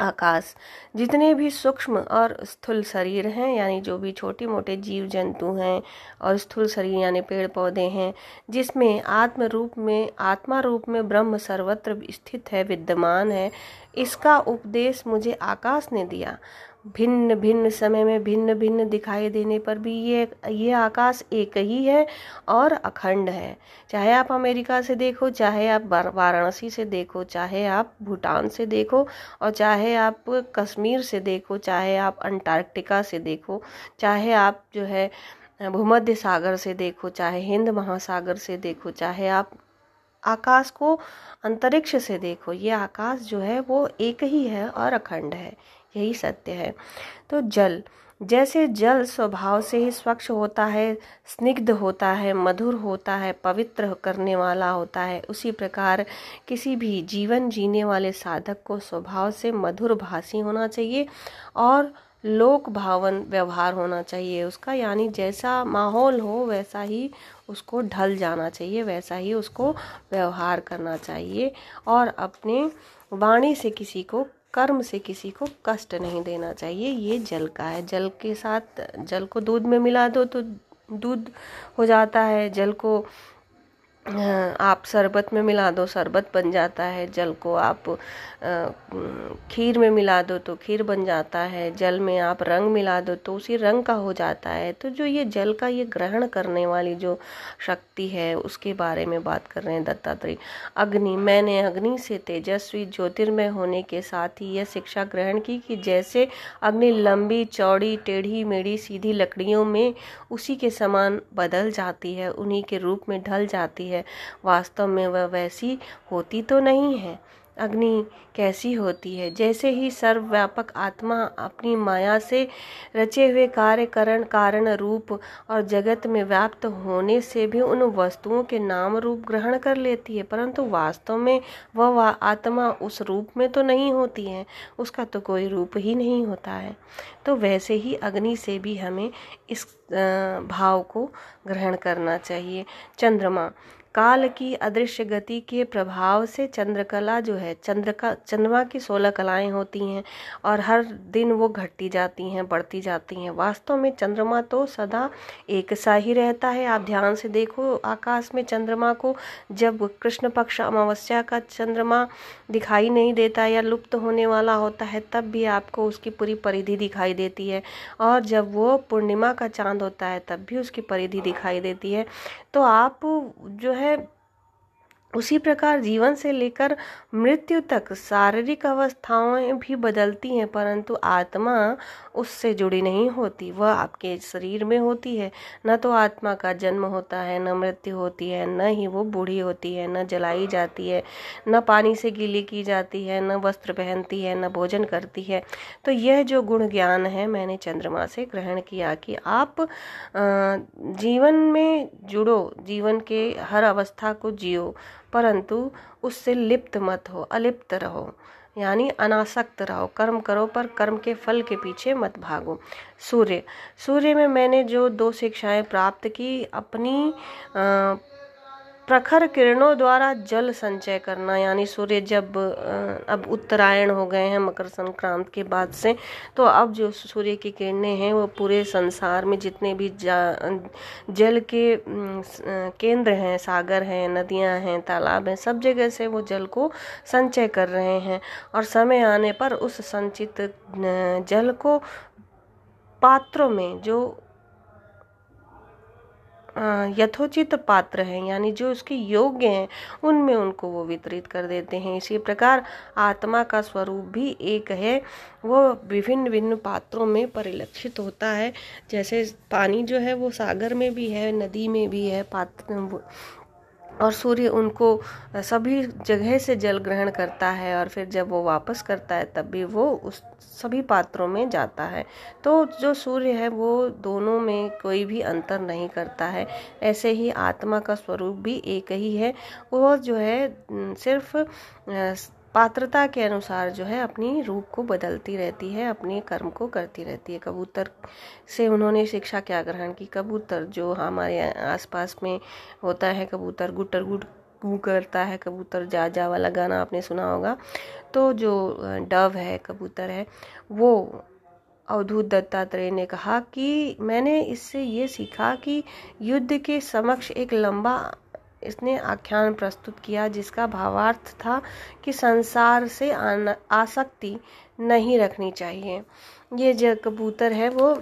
आकाश। 0.00 0.54
जितने 0.96 1.34
भी 1.34 1.50
सूक्ष्म 1.50 1.98
और 1.98 2.44
स्थूल 2.44 2.82
शरीर 2.82 3.26
हैं, 3.26 3.56
यानी 3.56 3.80
जो 3.80 3.98
भी 3.98 4.12
छोटे 4.12 4.46
मोटे 4.46 4.76
जीव 4.76 5.06
जंतु 5.06 5.52
हैं 5.52 5.82
और 6.22 6.36
स्थूल 6.36 6.66
शरीर, 6.66 6.98
यानी 6.98 7.20
पेड़ 7.20 7.46
पौधे 7.48 7.88
हैं, 7.88 8.14
जिसमें 8.50 9.02
आत्म 9.02 9.42
रूप 9.42 9.78
में, 9.78 10.10
आत्मा 10.18 10.60
रूप 10.60 10.88
में 10.88 11.08
ब्रह्म 11.08 11.36
सर्वत्र 11.36 11.98
स्थित 12.10 12.52
है, 12.52 12.64
विद्यमान 12.64 13.32
है, 13.32 13.50
इसका 13.98 14.38
उपदेश 14.38 15.04
मुझे 15.06 15.32
आकाश 15.32 15.88
ने 15.92 16.04
दिया। 16.04 16.38
भिन्न 16.94 17.34
भिन्न 17.34 17.70
समय 17.70 18.04
में 18.04 18.22
भिन्न 18.24 18.54
भिन्न 18.54 18.88
दिखाई 18.88 19.28
देने 19.30 19.58
पर 19.58 19.78
भी 19.78 19.94
ये 20.02 20.26
ये 20.48 20.72
आकाश 20.72 21.22
एक 21.32 21.56
ही 21.56 21.84
है 21.84 22.06
और 22.48 22.72
अखंड 22.72 23.30
है। 23.30 23.56
चाहे 23.90 24.12
आप 24.12 24.32
अमेरिका 24.32 24.80
से 24.82 24.94
देखो, 24.94 25.30
चाहे 25.30 25.68
आप 25.68 25.86
वाराणसी 26.14 26.70
से 26.70 26.84
देखो, 26.84 27.24
चाहे 27.24 27.64
आप 27.66 27.92
भूटान 28.02 28.48
से 28.48 28.66
देखो 28.66 29.06
और 29.42 29.50
चाहे 29.50 29.94
आप 29.96 30.24
कश्मीर 30.56 31.02
से 31.02 31.20
देखो, 31.20 31.58
चाहे 31.58 31.96
आप 31.96 32.18
अंटार्कटिका 32.22 33.02
से 33.02 33.18
देखो, 33.18 33.62
चाहे 33.98 34.32
आप 34.32 34.64
जो 34.74 34.84
है 34.84 35.10
भूमध्य 35.62 36.14
सागर 36.14 36.56
से 36.56 36.74
देखो, 36.74 37.08
चाहे 37.08 37.40
हिंद 37.40 37.68
महासागर 37.68 38.36
से 38.36 38.56
देखो, 38.56 38.90
चाहे 38.90 39.28
आप 39.28 39.50
आकाश 40.22 40.70
को 40.70 40.94
अंतरिक्ष 41.44 41.96
से 41.96 42.18
देखो, 42.18 42.52
ये 42.52 42.70
आकाश 42.70 43.20
जो 43.20 43.38
है 43.38 43.58
वो 43.60 43.88
एक 44.00 44.22
ही 44.24 44.46
है 44.46 44.68
और 44.68 44.92
अखंड 44.92 45.34
है। 45.34 45.52
यही 45.96 46.14
सत्य 46.14 46.52
है। 46.52 46.74
तो 47.30 47.40
जल, 47.40 47.82
जैसे 48.22 48.66
जल 48.68 49.04
स्वभाव 49.04 49.60
से 49.60 49.78
ही 49.78 49.90
स्वच्छ 49.90 50.30
होता 50.30 50.64
है, 50.64 50.98
स्निग्ध 51.26 51.70
होता 51.70 52.08
है, 52.08 52.32
मधुर 52.32 52.74
होता 52.74 53.16
है, 53.16 53.32
पवित्र 53.32 53.94
करने 53.94 54.36
वाला 54.36 54.70
होता 54.70 55.00
है, 55.00 55.20
उसी 55.20 55.50
प्रकार 55.50 56.04
किसी 56.48 56.76
भी 56.76 57.02
जीवन 57.02 57.50
जीने 57.50 57.84
वाले 57.84 58.12
साधक 58.12 58.56
को 58.64 58.78
स्वभाव 58.78 59.30
से 59.30 59.52
मधुर 59.52 59.94
भाषी 59.94 60.38
होना 60.38 60.68
चाहिए 60.68 61.06
और 61.56 61.92
लोक 62.24 62.68
भावन 62.68 63.20
व्यवहार 63.28 63.74
होना 63.74 64.02
चाहिए। 64.02 64.44
उसका 64.44 64.72
यानी 64.72 65.08
जैसा 65.08 65.64
माहौल 65.64 66.20
हो, 66.20 66.44
वैसा 66.46 66.82
ही 66.82 67.10
उसको 67.48 67.80
ढल 67.80 68.16
जाना 68.16 68.48
चाहिए, 68.50 68.82
वैसा 68.82 69.14
ही 69.14 69.34
उसको 69.34 69.70
व्यवहार 70.12 70.60
करना 70.60 70.96
चाहिए 70.96 71.52
और 71.86 72.08
अपने 72.08 72.70
वाणी 73.12 73.54
से 73.54 73.70
किसी 73.70 74.02
को 74.02 74.26
कर्म 74.58 74.80
से 74.82 74.98
किसी 74.98 75.30
को 75.30 75.46
कष्ट 75.66 75.94
नहीं 75.94 76.22
देना 76.22 76.52
चाहिए, 76.52 76.90
ये 76.90 77.18
जल 77.20 77.46
का 77.46 77.64
है। 77.64 77.84
जल 77.86 78.10
के 78.20 78.34
साथ, 78.34 78.82
जल 78.98 79.26
को 79.26 79.40
दूध 79.40 79.66
में 79.66 79.78
मिला 79.78 80.08
दो 80.08 80.24
तो 80.24 80.42
दूध 80.92 81.30
हो 81.78 81.86
जाता 81.86 82.20
है, 82.22 82.48
जल 82.50 82.72
को 82.72 83.04
आप 84.08 84.82
शरबत 84.86 85.32
में 85.32 85.40
मिला 85.42 85.70
दो, 85.70 85.86
शरबत 85.86 86.30
बन 86.34 86.50
जाता 86.50 86.84
है, 86.84 87.06
जल 87.12 87.32
को 87.40 87.54
आप 87.56 87.96
खीर 89.50 89.78
में 89.78 89.88
मिला 89.90 90.20
दो 90.22 90.36
तो 90.38 90.54
खीर 90.56 90.82
बन 90.82 91.04
जाता 91.04 91.38
है, 91.38 91.70
जल 91.76 91.98
में 92.00 92.18
आप 92.18 92.42
रंग 92.42 92.70
मिला 92.72 93.00
दो 93.00 93.14
तो 93.16 93.34
उसी 93.34 93.56
रंग 93.56 93.82
का 93.84 93.92
हो 93.94 94.12
जाता 94.12 94.50
है। 94.50 94.72
तो 94.72 94.90
जो 94.90 95.06
ये 95.06 95.24
जल 95.26 95.52
का 95.52 95.68
ये 95.68 95.84
ग्रहण 95.86 96.26
करने 96.26 96.64
वाली 96.66 96.94
जो 96.94 97.18
शक्ति 97.66 98.06
है, 98.08 98.34
उसके 98.36 98.72
बारे 98.74 99.06
में 99.06 99.22
बात 99.24 99.46
कर 99.46 99.62
रहे 99.62 99.74
हैं 99.74 99.84
दत्तात्रेय। 99.84 100.36
अग्नि, 100.76 101.16
मैंने 101.18 101.60
अग्नि 101.62 101.96
से 101.98 102.18
तेजस्वी 102.26 102.84
ज्योतिर्मय 102.86 103.46
होने 103.48 103.82
के 103.82 104.02
साथ 104.02 104.40
ही 104.40 104.52
यह 104.52 104.64
शिक्षा 104.64 105.04
ग्रहण 105.06 105.40
की 105.40 105.58
कि 105.58 105.76
जैसे 105.78 106.26
अग्नि 106.62 106.90
लंबी, 106.92 107.44
चौड़ी, 107.44 107.96
टेढ़ी, 108.06 108.44
मेढ़ी, 108.44 108.76
सीधी 108.78 109.12
लकड़ियों 109.12 109.64
में 109.64 109.94
उसी 110.30 110.56
के 110.56 110.70
समान 110.70 111.20
बदल 111.34 111.70
जाती 111.70 112.14
है, 112.14 112.30
उन्हीं 112.30 112.62
के 112.62 112.78
रूप 112.78 113.08
में 113.08 113.22
ढल 113.22 113.46
जाती 113.46 113.88
है 113.88 113.97
वास्तव 114.44 114.86
में 114.86 115.06
वह 115.06 115.24
वैसी 115.26 115.78
होती 116.12 116.42
तो 116.42 116.60
नहीं 116.60 116.98
है। 116.98 117.18
अग्नि 117.56 118.04
कैसी 118.34 118.72
होती 118.72 119.14
है? 119.16 119.30
जैसे 119.34 119.70
ही 119.70 119.90
सर्वव्यापक 119.90 120.70
आत्मा 120.76 121.16
अपनी 121.38 121.74
माया 121.76 122.18
से 122.18 122.46
रचे 122.96 123.26
हुए 123.30 123.46
कार्य 123.46 123.86
करण 123.86 124.24
कारण 124.24 124.68
रूप 124.72 125.12
और 125.12 125.62
जगत 125.62 126.06
में 126.06 126.22
व्याप्त 126.24 126.66
होने 126.66 127.20
से 127.20 127.46
भी 127.46 127.60
उन 127.60 127.82
वस्तुओं 127.94 128.42
के 128.42 128.58
नाम 128.58 128.96
रूप 128.96 129.24
ग्रहण 129.28 129.56
कर 129.58 129.76
लेती 129.76 130.16
है, 130.16 130.22
परंतु 130.22 130.64
वास्तव 130.64 131.16
में 131.16 131.40
वह 131.76 131.88
वा 131.88 132.08
आत्मा 132.08 132.68
उस 132.72 133.00
रूप 133.02 133.28
में 133.36 133.48
तो 133.48 133.62
नहीं 133.62 133.90
होती 133.92 134.26
है। 134.26 134.44
उसका 134.78 135.04
तो 135.04 135.20
कोई 135.20 135.48
रूप 135.48 135.76
ही 135.76 135.94
नहीं 135.94 136.24
होता 136.26 136.52
है। 136.52 136.76
तो 137.26 137.36
वैसे 137.36 137.74
ही 137.74 137.94
अग्नि 137.94 138.36
से 138.36 138.58
भी 138.58 138.76
हमें 138.76 139.10
इस 139.50 139.66
भाव 140.48 140.82
को 140.82 141.04
ग्रहण 141.46 141.76
करना 141.76 142.16
चाहिए। 142.18 142.64
चंद्रमा 142.98 143.50
काल 143.98 144.28
की 144.28 144.54
अदृश्य 144.54 145.04
गति 145.04 145.40
के 145.40 145.64
प्रभाव 145.64 146.26
से 146.26 146.46
चंद्रकला 146.46 147.20
जो 147.20 147.34
है 147.34 147.56
चंद्र 147.64 147.92
का 147.92 148.14
चंद्रमा 148.26 148.62
की 148.64 148.80
सोलह 148.80 149.10
कलाएँ 149.10 149.50
होती 149.50 149.78
हैं 149.78 150.04
और 150.44 150.60
हर 150.60 150.82
दिन 150.84 151.32
वो 151.32 151.48
घटती 151.48 151.88
जाती 151.88 152.30
हैं, 152.30 152.48
बढ़ती 152.48 152.80
जाती 152.80 153.16
हैं। 153.16 153.30
वास्तव 153.30 153.76
में 153.76 153.90
चंद्रमा 153.90 154.42
तो 154.42 154.66
सदा 154.66 155.10
एक 155.50 155.74
सा 155.74 155.94
ही 155.94 156.12
रहता 156.12 156.48
है। 156.48 156.66
आप 156.66 156.80
ध्यान 156.80 157.14
से 157.14 157.28
देखो, 157.28 157.74
आकाश 157.76 158.30
में 158.34 158.42
चंद्रमा 158.44 158.92
को 158.92 159.16
जब 159.52 159.88
कृष्ण 160.02 160.28
पक्ष 160.28 160.60
अमावस्या 160.60 161.22
का 161.22 161.40
चंद्रमा 161.40 162.08
दिखाई 162.50 162.90
नहीं 162.90 163.14
देता 163.14 163.46
या 163.46 163.60
लुप्त 163.60 163.94
होने 163.94 164.26
वाला 164.26 164.54
होता 164.54 164.84
है, 164.84 165.02
तब 165.12 165.24
भी 165.24 165.44
आपको 165.44 165.84
उसकी 165.84 166.10
पूरी 166.10 166.34
परिधि 166.34 166.76
दिखाई 166.76 167.14
देती 167.14 167.48
है। 167.48 167.62
और 168.00 168.20
जब 168.20 168.54
वो 168.54 168.76
पूर्णिमा 168.78 169.32
का 169.32 169.48
चाँद 169.48 169.82
होता 169.82 170.06
है, 170.06 170.24
तब 170.28 170.46
भी 170.48 170.56
उसकी 170.56 170.80
परिधि 170.80 171.20
दिखाई 171.20 171.60
देती 171.60 171.92
है। 171.92 172.06
तो 172.54 172.62
आप 172.62 173.00
जो 173.44 173.72
है 173.72 173.87
Hep 173.88 174.17
उसी 175.14 175.38
प्रकार 175.38 175.80
जीवन 175.80 176.14
से 176.14 176.32
लेकर 176.32 176.76
मृत्यु 177.14 177.60
तक 177.60 177.92
शारीरिक 177.92 178.66
अवस्थाएँ 178.66 179.52
भी 179.52 179.76
बदलती 179.76 180.36
हैं, 180.36 180.46
परंतु 180.46 180.96
आत्मा 181.04 181.76
उससे 182.14 182.54
जुड़ी 182.54 182.82
नहीं 182.82 183.08
होती। 183.10 183.50
वह 183.50 183.70
आपके 183.70 184.16
शरीर 184.18 184.64
में 184.64 184.78
होती 184.78 185.16
है। 185.16 185.30
न 185.66 185.76
तो 185.76 185.90
आत्मा 185.90 186.34
का 186.34 186.52
जन्म 186.52 186.84
होता 186.84 187.20
है, 187.20 187.38
न 187.38 187.52
मृत्यु 187.52 187.96
होती 187.96 188.30
है, 188.30 188.46
न 188.46 188.60
ही 188.60 188.86
वो 188.86 189.04
बूढ़ी 189.04 189.38
होती 189.38 189.74
है, 189.74 189.86
न 189.88 190.06
जलाई 190.06 190.46
जाती 190.46 190.88
है, 190.88 191.02
न 191.48 191.60
पानी 191.60 191.94
से 191.94 192.10
गीली 192.10 192.42
की 192.42 192.62
जाती 192.62 193.04
है, 193.04 193.20
न 193.20 193.32
वस्त्र 193.32 193.72
पहनती 193.72 194.22
है, 194.22 194.34
न 194.34 194.48
भोजन 194.48 194.84
करती 194.84 195.22
है। 195.22 195.42
तो 195.84 195.92
यह 195.92 196.22
जो 196.22 196.42
गुण 196.42 196.68
ज्ञान 196.68 197.06
है, 197.06 197.26
मैंने 197.26 197.56
चंद्रमा 197.56 198.06
से 198.06 198.24
ग्रहण 198.24 198.60
किया 198.60 198.94
कि 198.94 199.16
आप 199.26 199.68
जीवन 200.16 201.34
में 201.34 201.88
जुड़ो, 202.04 202.54
जीवन 202.60 203.00
के 203.00 203.36
हर 203.40 203.64
अवस्था 203.64 204.12
को 204.12 204.30
जियो। 204.30 204.74
परंतु 205.12 205.70
उससे 206.02 206.34
लिप्त 206.34 206.76
मत 206.76 207.04
हो, 207.10 207.22
अलिप्त 207.22 207.74
रहो। 207.74 208.14
यानी 208.58 208.88
अनासक्त 208.88 209.62
रहो। 209.62 209.86
कर्म 209.86 210.20
करो, 210.20 210.46
पर 210.46 210.66
कर्म 210.66 210.98
के 210.98 211.14
फल 211.14 211.42
के 211.42 211.56
पीछे 211.56 211.94
मत 211.94 212.18
भागो। 212.18 212.60
सूर्य। 212.98 213.42
सूर्य 213.86 214.14
में 214.14 214.26
मैंने 214.26 214.64
जो 214.64 214.88
दो 214.88 215.12
शिक्षाएँ 215.12 215.62
प्राप्त 215.62 216.08
की, 216.08 216.44
अपनी 216.44 217.14
प्रखर 218.88 219.26
किरणों 219.26 219.76
द्वारा 219.78 220.12
जल 220.24 220.50
संचय 220.52 220.98
करना, 220.98 221.36
यानी 221.36 221.64
सूर्य 221.66 222.00
जब 222.02 222.36
अब 223.08 223.24
उत्तरायण 223.30 223.90
हो 223.90 224.04
गए 224.06 224.26
हैं, 224.26 224.38
मकर 224.38 224.66
संक्रांत 224.68 225.28
के 225.28 225.42
बाद 225.44 225.72
से 225.72 225.94
तो 226.36 226.44
अब 226.44 226.72
जो 226.72 226.90
सूर्य 226.90 227.34
की 227.36 227.50
किरणें 227.50 227.96
हैं, 227.96 228.12
वो 228.12 228.26
पूरे 228.38 228.62
संसार 228.64 229.24
में 229.24 229.38
जितने 229.38 229.72
भी 229.74 229.88
जल 229.98 231.40
के 231.50 231.76
केंद्र 232.80 233.12
हैं, 233.12 233.36
सागर 233.38 233.82
हैं, 233.82 234.08
नदियाँ 234.08 234.58
हैं, 234.60 234.80
तालाब 234.82 235.28
हैं, 235.28 235.36
सब 235.36 235.60
जगह 235.60 235.88
से 235.88 236.06
वो 236.06 236.22
जल 236.22 236.46
को 236.46 236.70
संचय 237.06 237.48
कर 237.48 237.68
रहे 237.68 237.98
हैं। 238.00 238.20
और 238.54 238.64
समय 238.66 239.02
आने 239.04 239.32
पर 239.32 239.52
उस 239.54 239.80
संचित 239.86 240.40
जल 241.28 241.52
को 241.60 241.78
पात्रों 243.02 243.48
में, 243.50 243.80
जो 243.80 243.98
यथोचित 246.98 247.54
पात्र 247.54 248.00
हैं, 248.00 248.24
यानी 248.24 248.52
जो 248.52 248.70
उसके 248.70 248.94
योग्य 248.94 249.48
हैं, 249.48 249.68
उनमें 250.02 250.34
उनको 250.34 250.68
वो 250.68 250.84
वितरित 250.84 251.26
कर 251.26 251.46
देते 251.46 251.76
हैं। 251.76 251.96
इसी 251.96 252.18
प्रकार 252.18 252.64
आत्मा 252.96 253.42
का 253.42 253.62
स्वरूप 253.62 254.04
भी 254.04 254.36
एक 254.40 254.70
है, 254.70 255.02
वो 255.44 255.72
विभिन्न 255.88 256.24
विभिन्न 256.24 256.56
पात्रों 256.56 257.06
में 257.06 257.28
परिलक्षित 257.28 257.98
होता 257.98 258.26
है। 258.26 258.52
जैसे 258.90 259.34
पानी 259.50 259.82
जो 259.82 259.98
है, 259.98 260.14
वो 260.14 260.30
सागर 260.30 260.74
में 260.74 260.94
भी 260.94 261.08
है, 261.08 261.32
नदी 261.32 261.68
में 261.68 261.90
भी 261.90 262.06
है 262.06 262.22
पात्र 262.22 262.74
और 264.00 264.12
सूर्य 264.12 264.48
उनको 264.48 265.00
सभी 265.36 265.82
जगह 266.06 266.38
से 266.38 266.56
जल 266.56 266.78
ग्रहण 266.78 267.10
करता 267.10 267.48
है 267.50 267.74
और 267.76 267.88
फिर 267.88 268.06
जब 268.06 268.28
वो 268.28 268.42
वापस 268.42 268.82
करता 268.82 269.14
है, 269.14 269.24
तब 269.36 269.46
भी 269.46 269.64
वो 269.64 269.90
उस 270.04 270.22
सभी 270.62 270.82
पात्रों 270.82 271.26
में 271.28 271.48
जाता 271.50 271.84
है। 271.84 272.04
तो 272.44 272.64
जो 272.80 272.94
सूर्य 272.94 273.32
है, 273.32 273.48
वो 273.48 273.88
दोनों 273.88 274.38
में 274.40 274.70
कोई 274.82 275.04
भी 275.04 275.20
अंतर 275.20 275.60
नहीं 275.60 275.88
करता 275.88 276.26
है। 276.26 276.46
ऐसे 276.82 277.10
ही 277.10 277.30
आत्मा 277.30 277.78
का 277.80 277.94
स्वरूप 277.94 278.36
भी 278.36 278.62
एक 278.66 278.92
ही 278.92 279.16
है। 279.16 279.34
वो 279.72 279.96
जो 279.96 280.16
है 280.16 280.64
सिर्फ़ 280.70 281.36
पात्रता 282.58 283.06
के 283.06 283.22
अनुसार 283.22 283.70
जो 283.70 283.84
है 283.84 284.00
अपनी 284.02 284.40
रूप 284.42 284.66
को 284.72 284.82
बदलती 284.82 285.36
रहती 285.36 285.68
है, 285.68 285.88
अपने 285.90 286.20
कर्म 286.20 286.50
को 286.50 286.66
करती 286.66 287.04
रहती 287.04 287.32
है। 287.32 287.38
कबूतर 287.38 287.90
से 288.48 288.68
उन्होंने 288.68 289.06
शिक्षा 289.06 289.40
क्या 289.40 289.62
ग्रहण 289.62 289.92
की? 289.92 290.04
कबूतर 290.04 290.64
जो 290.64 290.92
हमारे 290.92 291.52
आसपास 291.52 292.16
में 292.22 292.40
होता 292.82 293.06
है, 293.06 293.26
कबूतर 293.26 293.72
गुटर 293.72 294.04
गुट 294.04 294.24
कू 294.62 294.78
करता 294.78 295.20
है, 295.20 295.36
कबूतर 295.36 295.86
जा 295.86 296.08
जा 296.08 296.28
वाला 296.28 296.48
गाना 296.48 296.80
आपने 296.80 297.02
सुना 297.02 297.30
होगा। 297.32 297.56
तो 298.14 298.32
जो 298.32 298.78
डव 298.82 299.32
है, 299.36 299.58
कबूतर 299.58 300.10
है, 300.10 300.26
वो 300.72 301.22
अवधूत 301.88 302.24
दत्तात्रेय 302.24 302.90
ने 302.90 303.06
कहा 303.06 303.40
कि 303.40 303.96
मैंने 304.00 304.42
इससे 304.42 304.82
ये 304.82 305.08
सीखा 305.08 305.54
कि 305.54 305.84
युद्ध 306.22 306.58
के 306.58 306.80
समक्ष 306.80 307.30
एक 307.30 307.52
लंबा 307.52 308.14
इसने 308.62 308.96
आख्यान 308.98 309.54
प्रस्तुत 309.54 309.98
किया, 309.98 310.28
जिसका 310.28 310.66
भावार्थ 310.66 311.32
था 311.36 311.60
कि 312.04 312.12
संसार 312.12 312.86
से 312.88 313.10
आसक्ति 313.10 314.38
नहीं 314.80 315.18
रखनी 315.18 315.50
चाहिए। 315.52 316.02
ये 316.56 316.72
जो 316.74 316.94
कबूतर 317.04 317.52
है, 317.52 317.68
वो 317.68 317.94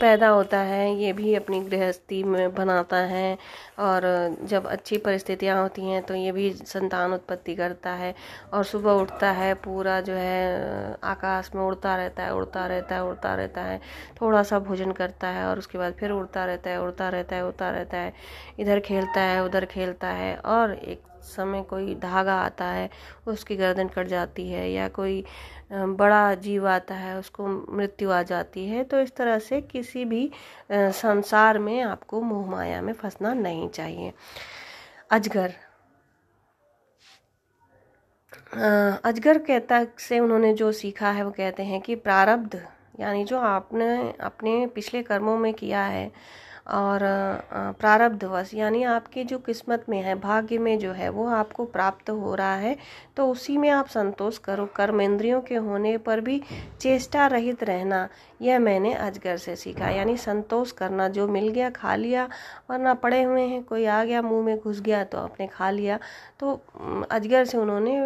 पैदा 0.00 0.28
होता 0.28 0.58
है, 0.58 0.94
ये 0.94 1.12
भी 1.12 1.34
अपनी 1.34 1.60
गृहस्थी 1.60 2.22
में 2.24 2.54
बनाता 2.54 2.96
है 3.06 3.36
और 3.78 4.02
जब 4.44 4.66
अच्छी 4.66 4.96
परिस्थितियाँ 4.98 5.60
होती 5.62 5.82
हैं 5.82 6.02
तो 6.02 6.14
ये 6.14 6.32
भी 6.32 6.50
संतान 6.52 7.12
उत्पत्ति 7.12 7.54
करता 7.54 7.90
है 7.92 8.14
और 8.54 8.64
सुबह 8.64 8.92
उठता 8.92 9.30
है, 9.30 9.52
पूरा 9.54 10.00
जो 10.00 10.12
है, 10.12 10.96
आकाश 11.04 11.50
में 11.54 11.62
उड़ता 11.62 11.96
रहता 11.96 12.22
है, 12.22 12.34
उड़ता 12.34 12.66
रहता 12.66 12.94
है, 12.94 13.04
उड़ता 13.04 13.34
रहता 13.34 13.62
है 13.62 13.80
थोड़ा 14.20 14.42
सा 14.42 14.58
भोजन 14.58 14.92
करता 14.92 15.28
है 15.28 15.46
और 15.46 15.58
उसके 15.58 15.78
बाद 15.78 15.92
फिर 15.92 16.10
उड़ता 16.10 16.44
रहता 16.44 16.70
है, 16.70 16.80
उड़ता 16.82 17.08
रहता 17.08 17.36
है, 17.36 17.46
उड़ता 17.46 17.70
रहता 17.70 17.98
है, 17.98 18.12
इधर 18.58 18.80
खेलता 18.80 19.20
है, 19.20 19.44
उधर 19.44 19.64
खेलता 19.64 20.08
है 20.08 20.36
और 20.36 20.74
एक 20.74 21.02
समय 21.24 21.62
कोई 21.62 21.94
धागा 21.94 22.34
आता 22.36 22.64
है, 22.66 22.88
उसकी 23.26 23.56
गर्दन 23.56 23.88
कट 23.88 24.06
जाती 24.08 24.48
है 24.48 24.70
या 24.70 24.88
कोई 24.90 25.24
बड़ा 25.72 26.34
जीव 26.36 26.68
आता 26.68 26.94
है, 26.94 27.18
उसको 27.18 27.46
मृत्यु 27.76 28.10
आ 28.10 28.22
जाती 28.24 28.66
है 28.68 28.84
तो 28.84 29.00
इस 29.00 29.14
तरह 29.16 29.38
से 29.40 29.60
किसी 29.62 30.04
भी 30.04 30.30
संसार 30.72 31.58
में 31.58 31.80
आपको 31.82 32.20
मोह 32.22 32.50
माया 32.50 32.80
में 32.82 32.92
फंसना 32.94 33.34
नहीं 33.34 33.68
चाहिए। 33.70 34.12
अजगर। 35.10 35.54
अजगर 39.04 39.38
कहता 39.40 39.84
से 40.00 40.18
उन्होंने 40.20 40.52
जो 40.54 40.70
सीखा 40.74 41.10
है, 41.10 41.24
वो 41.24 41.30
कहते 41.30 41.62
हैं 41.62 41.80
कि 41.80 41.94
प्रारब्ध, 41.96 42.60
यानी 43.00 43.24
जो 43.24 43.38
आपने, 43.38 44.12
अपने 44.20 44.66
पिछले 44.66 45.02
कर्मों 45.02 45.36
में 45.38 45.52
किया 45.54 45.82
है 45.84 46.10
और 46.72 47.00
प्रारब्धवश 47.80 48.52
यानी 48.54 48.82
आपकी 48.84 49.22
जो 49.24 49.38
किस्मत 49.38 49.84
में 49.88 50.00
है, 50.02 50.14
भाग्य 50.16 50.58
में 50.58 50.78
जो 50.78 50.92
है, 50.92 51.08
वो 51.08 51.26
आपको 51.28 51.64
प्राप्त 51.66 52.10
हो 52.10 52.34
रहा 52.34 52.54
है 52.56 52.76
तो 53.16 53.28
उसी 53.30 53.56
में 53.56 53.68
आप 53.70 53.88
संतोष 53.88 54.38
करो। 54.40 54.66
कर्म 54.76 55.00
इंद्रियों 55.00 55.40
के 55.40 55.54
होने 55.56 55.96
पर 55.98 56.20
भी 56.20 56.40
चेष्टा 56.80 57.26
रहित 57.26 57.64
रहना, 57.64 58.08
यह 58.42 58.58
मैंने 58.58 58.92
अजगर 58.94 59.36
से 59.36 59.56
सीखा। 59.56 59.88
यानी 59.88 60.16
संतोष 60.18 60.72
करना, 60.72 61.08
जो 61.08 61.28
मिल 61.28 61.48
गया 61.48 61.70
खा 61.72 61.94
लिया, 61.96 62.28
वरना 62.70 62.94
पड़े 62.96 63.22
हुए 63.22 63.42
हैं, 63.42 63.62
कोई 63.64 63.84
आ 63.86 64.02
गया, 64.04 64.22
मुँह 64.22 64.44
में 64.44 64.58
घुस 64.58 64.80
गया 64.80 65.04
तो 65.04 65.18
आपने 65.18 65.46
खा 65.48 65.70
लिया। 65.70 65.98
तो 66.40 66.60
अजगर 67.10 67.44
से 67.44 67.58
उन्होंने 67.58 68.00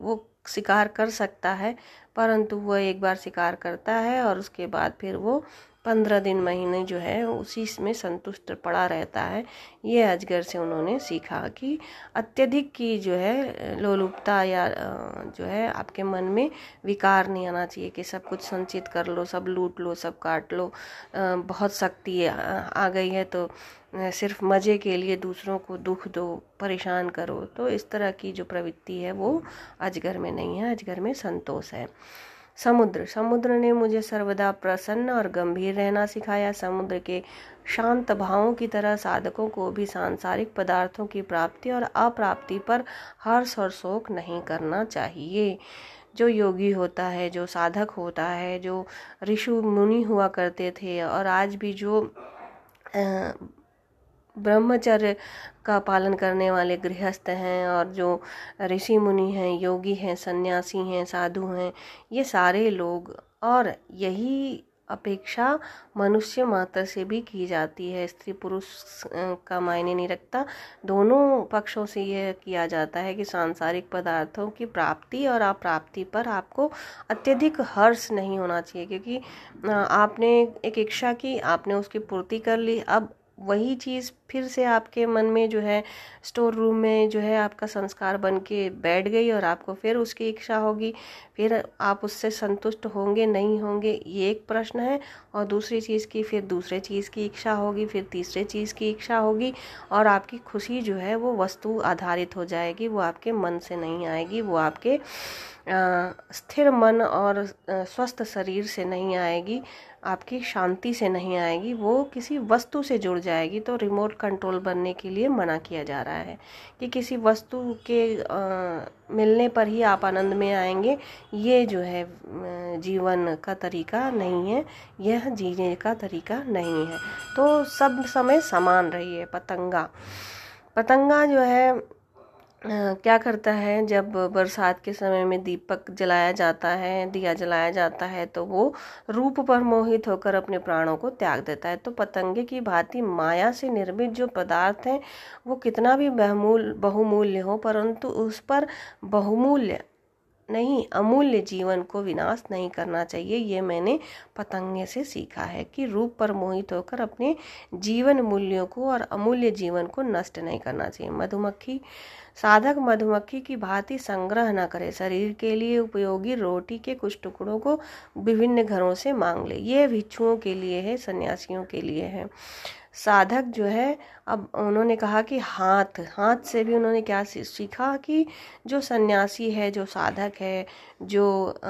वो 0.00 0.24
शिकार 0.46 0.88
कर 0.88 1.10
सकता 1.10 1.52
है, 1.54 1.74
परंतु 2.16 2.56
वह 2.58 2.80
एक 2.80 3.00
बार 3.00 3.16
शिकार 3.16 3.54
करता 3.56 3.92
है 3.94 4.22
और 4.22 4.38
उसके 4.38 4.66
बाद 4.68 4.92
फिर 5.00 5.16
वो 5.16 5.42
पंद्रह 5.84 6.20
दिन 6.20 6.40
महीने 6.40 6.82
जो 6.84 6.98
है, 6.98 7.24
उसी 7.24 7.66
में 7.80 7.92
संतुष्ट 7.92 8.52
पड़ा 8.64 8.84
रहता 8.86 9.22
है। 9.22 9.44
ये 9.84 10.02
अजगर 10.02 10.42
से 10.42 10.58
उन्होंने 10.58 10.98
सीखा 10.98 11.40
कि 11.48 11.78
अत्यधिक 12.16 12.70
की 12.72 12.98
जो 12.98 13.14
है, 13.14 13.80
लोलुपता 13.80 14.42
या 14.42 14.68
जो 15.38 15.44
है, 15.44 15.66
आपके 15.68 16.02
मन 16.02 16.24
में 16.24 16.50
विकार 16.84 17.28
नहीं 17.28 17.46
आना 17.48 17.66
चाहिए 17.66 17.90
कि 17.90 18.04
सब 18.04 18.24
कुछ 18.24 18.40
संचित 18.40 18.88
कर 18.88 19.06
लो, 19.06 19.24
सब 19.24 19.44
लूट 19.48 19.80
लो, 19.80 19.94
सब 19.96 20.18
काट 20.18 20.52
लो। 20.52 20.70
बहुत 21.16 21.74
शक्ति 21.74 22.24
आ 22.26 22.88
गई 22.88 23.08
है 23.10 23.24
तो 23.26 23.48
सिर्फ़ 23.94 24.44
मज़े 24.44 24.76
के 24.78 24.96
लिए 24.96 25.16
दूसरों 25.18 25.58
को 25.58 25.76
दुख 25.78 26.06
दो, 26.08 26.42
परेशान 26.60 27.08
करो। 27.10 27.40
तो 27.56 27.68
इस 27.68 27.88
तरह 27.90 28.10
की 28.10 28.32
जो 28.32 28.44
प्रवृत्ति 28.44 28.98
है, 28.98 29.12
वो 29.12 29.42
अजगर 29.80 30.18
में 30.18 30.30
नहीं 30.32 30.58
है, 30.58 30.70
अजगर 30.74 31.00
में 31.00 31.12
संतोष 31.14 31.72
है। 31.74 31.86
समुद्र। 32.56 33.04
समुद्र 33.06 33.50
ने 33.50 33.72
मुझे 33.72 34.02
सर्वदा 34.02 34.50
प्रसन्न 34.52 35.10
और 35.10 35.28
गंभीर 35.28 35.74
रहना 35.74 36.06
सिखाया। 36.06 36.52
समुद्र 36.52 36.98
के 36.98 37.22
शांत 37.76 38.12
भावों 38.12 38.54
की 38.54 38.66
तरह 38.66 38.96
साधकों 38.96 39.48
को 39.48 39.70
भी 39.70 39.86
सांसारिक 39.86 40.54
पदार्थों 40.54 41.06
की 41.06 41.22
प्राप्ति 41.22 41.70
और 41.70 41.82
अप्राप्ति 41.82 42.58
पर 42.58 42.84
हर्ष 43.20 43.58
और 43.58 43.70
शोक 43.70 44.10
नहीं 44.10 44.40
करना 44.42 44.84
चाहिए। 44.84 45.58
जो 46.16 46.28
योगी 46.28 46.70
होता 46.70 47.04
है, 47.04 47.30
जो 47.30 47.46
साधक 47.46 47.90
होता 47.90 48.24
है, 48.24 48.58
जो 48.58 48.86
ऋषि 49.22 49.50
मुनि 49.50 50.02
हुआ 50.02 50.28
करते 50.28 50.70
थे 50.70 51.02
और 51.02 51.26
आज 51.26 51.54
भी 51.54 51.72
जो 51.72 52.14
ब्रह्मचर्य 54.36 55.16
का 55.64 55.78
पालन 55.80 56.14
करने 56.14 56.50
वाले 56.50 56.76
गृहस्थ 56.76 57.28
हैं 57.28 57.68
और 57.68 57.92
जो 57.92 58.20
ऋषि 58.62 58.98
मुनि 58.98 59.30
हैं, 59.32 59.52
योगी 59.60 59.94
हैं, 59.94 60.14
सन्यासी 60.16 60.78
हैं, 60.88 61.04
साधु 61.04 61.46
हैं, 61.46 61.72
ये 62.12 62.24
सारे 62.24 62.68
लोग 62.70 63.16
और 63.42 63.74
यही 63.92 64.64
अपेक्षा 64.90 65.58
मनुष्य 65.96 66.44
मात्र 66.44 66.84
से 66.84 67.04
भी 67.04 67.20
की 67.20 67.46
जाती 67.46 67.90
है। 67.90 68.06
स्त्री 68.06 68.32
पुरुष 68.32 68.66
का 69.46 69.60
मायने 69.60 69.94
नहीं 69.94 70.08
रखता। 70.08 70.44
दोनों 70.86 71.42
पक्षों 71.42 71.84
से 71.86 72.02
यह 72.02 72.32
किया 72.44 72.66
जाता 72.66 73.00
है 73.00 73.14
कि 73.14 73.24
सांसारिक 73.24 73.88
पदार्थों 73.92 74.48
की 74.50 74.66
प्राप्ति 74.66 75.26
और 75.26 75.40
अप्राप्ति 75.40 76.04
पर 76.04 76.28
आपको 76.28 76.70
अत्यधिक 77.10 77.60
हर्ष 77.66 78.10
नहीं 78.12 78.38
होना 78.38 78.60
चाहिए, 78.60 78.86
क्योंकि 78.88 79.20
आपने 79.68 80.30
एक 80.64 80.78
इच्छा 80.78 81.12
की, 81.14 81.38
आपने 81.38 81.74
उसकी 81.74 81.98
पूर्ति 82.00 82.38
कर 82.38 82.58
ली, 82.58 82.78
अब 82.80 83.08
वही 83.38 83.74
चीज़ 83.74 84.10
फिर 84.30 84.46
से 84.48 84.64
आपके 84.64 85.06
मन 85.06 85.26
में 85.26 85.48
जो 85.48 85.60
है 85.60 85.82
स्टोर 86.24 86.54
रूम 86.54 86.76
में 86.76 87.08
जो 87.08 87.20
है 87.20 87.36
आपका 87.38 87.66
संस्कार 87.66 88.16
बन 88.16 88.38
के 88.38 88.68
बैठ 88.82 89.08
गई 89.08 89.30
और 89.30 89.44
आपको 89.44 89.74
फिर 89.74 89.96
उसकी 89.96 90.28
इच्छा 90.28 90.56
होगी। 90.56 90.92
फिर 91.36 91.62
आप 91.80 92.00
उससे 92.04 92.30
संतुष्ट 92.30 92.86
होंगे, 92.86 93.26
नहीं 93.26 93.58
होंगे, 93.60 93.92
ये 94.06 94.30
एक 94.30 94.44
प्रश्न 94.48 94.80
है। 94.80 95.00
और 95.34 95.44
दूसरी 95.44 95.80
चीज़ 95.80 96.06
की, 96.06 96.22
फिर 96.22 96.42
दूसरे 96.42 96.80
चीज़ 96.80 97.10
की 97.10 97.24
इच्छा 97.24 97.52
होगी, 97.52 97.86
फिर 97.86 98.06
तीसरे 98.12 98.44
चीज़ 98.44 98.74
की 98.74 98.90
इच्छा 98.90 99.18
होगी 99.18 99.52
और 99.92 100.06
आपकी 100.06 100.38
खुशी 100.38 100.80
जो 100.80 100.96
है 100.96 101.14
वो 101.16 101.36
वस्तु 101.36 101.78
आधारित 101.80 102.36
हो 102.36 102.44
जाएगी। 102.44 102.88
वो 102.88 103.00
आपके 103.00 103.32
मन 103.32 103.58
से 103.58 103.76
नहीं 103.76 104.06
आएगी, 104.06 104.40
वो 104.40 104.56
आपके 104.56 105.00
स्थिर 105.68 106.70
मन 106.70 107.00
और 107.02 107.44
स्वस्थ 107.70 108.22
शरीर 108.22 108.66
से 108.66 108.84
नहीं 108.84 109.16
आएगी। 109.16 109.60
आपकी 110.04 110.40
शांति 110.40 110.94
से 110.94 111.08
नहीं 111.08 111.36
आएगी 111.36 111.72
वो 111.74 112.04
किसी 112.04 112.38
वस्तु 112.38 112.82
से 112.82 112.98
जुड़ 112.98 113.18
जाएगी 113.18 113.60
तो 113.60 113.76
रिमोट 113.76 114.12
कंट्रोल 114.12 114.58
बनने 114.58 114.92
के 114.92 115.10
लिए 115.10 115.28
मना 115.28 115.58
किया 115.58 115.82
जा 115.82 116.02
रहा 116.02 116.14
है 116.14 116.38
कि 116.80 116.88
किसी 116.88 117.16
वस्तु 117.16 117.76
के 117.86 118.22
आ, 118.22 118.80
मिलने 119.10 119.48
पर 119.48 119.68
ही 119.68 119.82
आप 119.82 120.04
आनंद 120.04 120.34
में 120.34 120.52
आएँगे। 120.54 120.98
ये 121.34 121.66
जो 121.66 121.78
है 121.78 122.06
जीवन 122.80 123.34
का 123.34 123.54
तरीका 123.54 124.10
नहीं 124.10 124.52
है 124.52 124.64
यह 125.00 125.28
जीने 125.28 125.74
का 125.74 125.94
तरीका 125.94 126.42
नहीं 126.42 126.86
है। 126.86 126.98
तो 127.36 127.64
सब 127.64 128.04
समय 128.06 128.40
समान 128.40 128.90
रही 128.90 129.16
है 129.16 129.24
पतंगा। 129.24 129.88
पतंगा 130.76 131.24
जो 131.26 131.40
है 131.40 131.80
क्या 132.64 133.16
करता 133.18 133.52
है, 133.52 133.86
जब 133.86 134.12
बरसात 134.32 134.80
के 134.80 134.92
समय 134.92 135.24
में 135.24 135.42
दीपक 135.44 135.90
जलाया 135.90 136.32
जाता 136.32 136.68
है, 136.68 137.10
दिया 137.10 137.32
जलाया 137.34 137.70
जाता 137.70 138.06
है 138.06 138.26
तो 138.26 138.44
वो 138.44 138.72
रूप 139.10 139.40
पर 139.40 139.62
मोहित 139.62 140.08
होकर 140.08 140.34
अपने 140.34 140.58
प्राणों 140.58 140.96
को 140.96 141.10
त्याग 141.10 141.44
देता 141.44 141.68
है। 141.68 141.76
तो 141.76 141.90
पतंगे 141.90 142.44
की 142.44 142.60
भांति 142.62 143.02
माया 143.02 143.50
से 143.52 143.68
निर्मित 143.68 144.10
जो 144.10 144.26
पदार्थ 144.26 144.86
हैं, 144.86 145.00
वो 145.46 145.56
कितना 145.56 145.96
भी 145.96 146.10
बहुमूल्य 146.10 146.72
बहुमूल्य 146.74 147.38
हो, 147.38 147.56
परंतु 147.58 148.08
उस 148.08 148.40
पर 148.40 148.66
बहुमूल्य 149.04 149.82
नहीं, 150.48 150.84
अमूल्य 150.92 151.40
जीवन 151.40 151.82
को 151.82 152.00
विनाश 152.02 152.42
नहीं 152.50 152.68
करना 152.70 153.02
चाहिए। 153.04 153.36
ये 153.36 153.60
मैंने 153.60 153.98
पतंगे 154.36 154.86
से 154.86 155.04
सीखा 155.04 155.42
है 155.42 155.62
कि 155.64 155.86
रूप 155.86 156.16
पर 156.18 156.32
मोहित 156.32 156.72
होकर 156.72 157.00
अपने 157.00 157.34
जीवन 157.74 158.20
मूल्यों 158.20 158.66
को 158.66 158.88
और 158.88 159.00
अमूल्य 159.02 159.50
जीवन 159.52 159.86
को 159.86 160.02
नष्ट 160.02 160.38
नहीं 160.38 160.58
करना 160.60 160.88
चाहिए। 160.88 161.12
मधुमक्खी 161.12 161.80
साधक 162.36 162.76
मधुमक्खी 162.78 163.40
की 163.40 163.56
भांति 163.56 163.98
संग्रह 163.98 164.52
न 164.52 164.66
करे, 164.66 164.90
शरीर 164.92 165.32
के 165.32 165.54
लिए 165.54 165.78
उपयोगी 165.78 166.34
रोटी 166.34 166.78
के 166.78 166.94
कुछ 166.94 167.18
टुकड़ों 167.22 167.58
को 167.58 167.80
विभिन्न 168.18 168.62
घरों 168.62 168.94
से 168.94 169.12
मांग 169.12 169.46
ले। 169.46 169.56
ये 169.56 169.86
भिक्षुओं 169.86 170.36
के 170.36 170.54
लिए 170.54 170.80
है, 170.80 170.96
सन्यासियों 170.96 171.64
के 171.64 171.80
लिए 171.80 172.04
है। 172.04 172.28
साधक 172.94 173.42
जो 173.42 173.64
है 173.64 173.98
अब 174.26 174.48
उन्होंने 174.54 174.96
कहा 174.96 175.20
कि 175.22 175.38
हाथ 175.38 176.00
हाथ 176.10 176.44
से 176.44 176.62
भी 176.64 176.74
उन्होंने 176.74 177.00
क्या 177.02 177.22
सीखा 177.24 177.96
कि 177.96 178.26
जो 178.66 178.80
सन्यासी 178.80 179.50
है, 179.50 179.70
जो 179.70 179.84
साधक 179.84 180.32
है, 180.40 180.66
जो 181.02 181.60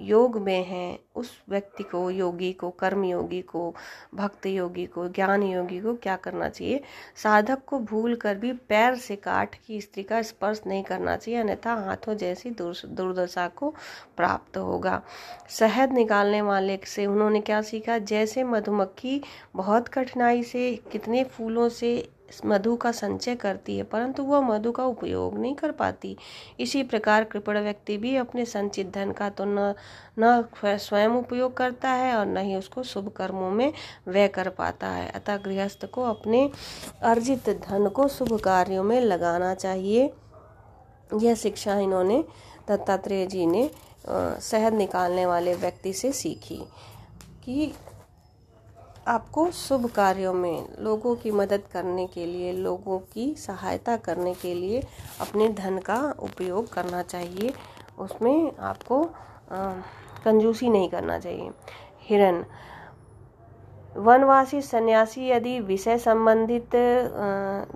योग 0.00 0.36
में 0.38 0.64
है, 0.64 0.98
उस 1.16 1.30
व्यक्ति 1.48 1.82
को, 1.82 2.10
योगी 2.10 2.52
को 2.52 2.70
कर्म 2.70 3.04
योगी 3.04 3.40
को, 3.42 3.74
भक्त 4.14 4.46
योगी 4.46 4.84
को, 4.86 5.06
ज्ञान 5.08 5.42
योगी 5.42 5.78
को 5.80 5.94
क्या 5.94 6.16
करना 6.16 6.48
चाहिए? 6.48 6.80
साधक 7.22 7.64
को 7.66 7.78
भूल 7.80 8.14
कर 8.16 8.34
भी 8.34 8.52
पैर 8.68 8.94
से 8.96 9.16
काट 9.16 9.54
की 9.66 9.80
स्त्री 9.80 10.02
का 10.02 10.20
स्पर्श 10.22 10.60
नहीं 10.66 10.82
करना 10.84 11.16
चाहिए, 11.16 11.40
अन्यथा 11.40 11.74
हाथों 11.86 12.14
जैसी 12.16 12.50
दुर्दशा 12.50 13.46
को 13.56 13.74
प्राप्त 14.16 14.56
होगा। 14.56 15.00
शहद 15.50 15.92
निकालने 15.92 16.42
वाले 16.42 16.78
से 16.86 17.06
उन्होंने 17.06 17.40
क्या 17.40 17.62
सीखा? 17.62 17.98
जैसे 17.98 18.44
मधुमक्खी 18.44 19.20
बहुत 19.56 19.88
कठिनाई 19.88 20.42
से 20.42 20.74
कितने 20.92 21.24
फूलों 21.26 21.68
से 21.68 21.85
मधु 22.44 22.74
का 22.76 22.90
संचय 22.92 23.34
करती 23.34 23.76
है, 23.76 23.82
परंतु 23.82 24.22
वह 24.22 24.40
मधु 24.40 24.70
का 24.72 24.84
उपयोग 24.84 25.38
नहीं 25.38 25.54
कर 25.54 25.70
पाती। 25.72 26.16
इसी 26.60 26.82
प्रकार 26.82 27.24
कृपण 27.24 27.58
व्यक्ति 27.58 27.96
भी 27.96 28.14
अपने 28.16 28.44
संचित 28.44 28.90
धन 28.94 29.12
का 29.12 29.28
तो 29.30 29.44
न 29.46 29.74
न 30.18 30.44
स्वयं 30.64 31.08
उपयोग 31.10 31.56
करता 31.56 31.90
है 31.90 32.14
और 32.16 32.26
न 32.26 32.36
ही 32.38 32.56
उसको 32.56 32.82
शुभ 32.84 33.08
कर्मों 33.16 33.50
में 33.50 33.72
व्यय 34.08 34.28
कर 34.28 34.48
पाता 34.50 34.88
है। 34.88 35.08
अतः 35.10 35.36
गृहस्थ 35.36 35.86
को 35.86 36.04
अपने 36.04 36.50
अर्जित 37.04 37.48
धन 37.68 37.88
को 37.88 38.08
शुभ 38.08 38.38
कार्यों 38.40 38.84
में 38.84 39.00
लगाना 39.00 39.54
चाहिए। 39.56 40.12
यह 41.14 41.34
शिक्षा 41.36 41.78
इन्होंने 41.78 42.22
दत्तात्रेय 42.68 43.26
जी 43.26 43.46
ने 43.46 43.68
शहद 44.42 44.74
निकालने 44.74 45.26
वाले 45.26 45.54
व्यक्ति 45.56 45.92
से 45.92 46.12
सीखी 46.12 46.62
कि 47.44 47.72
आपको 49.06 49.50
शुभ 49.52 49.86
कार्यों 49.96 50.32
में 50.34 50.66
लोगों 50.80 51.14
की 51.16 51.30
मदद 51.30 51.62
करने 51.72 52.06
के 52.06 52.24
लिए 52.26 52.52
लोगों 52.52 52.98
की 53.12 53.34
सहायता 53.38 53.96
करने 53.98 54.32
के 54.34 54.54
लिए 54.54 54.82
अपने 55.20 55.48
धन 55.50 55.78
का 55.78 55.98
उपयोग 56.20 56.72
करना 56.72 57.02
चाहिए। 57.04 57.52
उसमें 57.98 58.56
आपको 58.60 59.02
आ, 59.02 59.70
कंजूसी 60.24 60.68
नहीं 60.68 60.88
करना 60.88 61.18
चाहिए। 61.18 61.50
हिरण 62.02 62.42
वनवासी 63.96 64.60
सन्यासी 64.62 65.28
यदि 65.28 65.58
विषय 65.62 65.98
संबंधित 65.98 66.70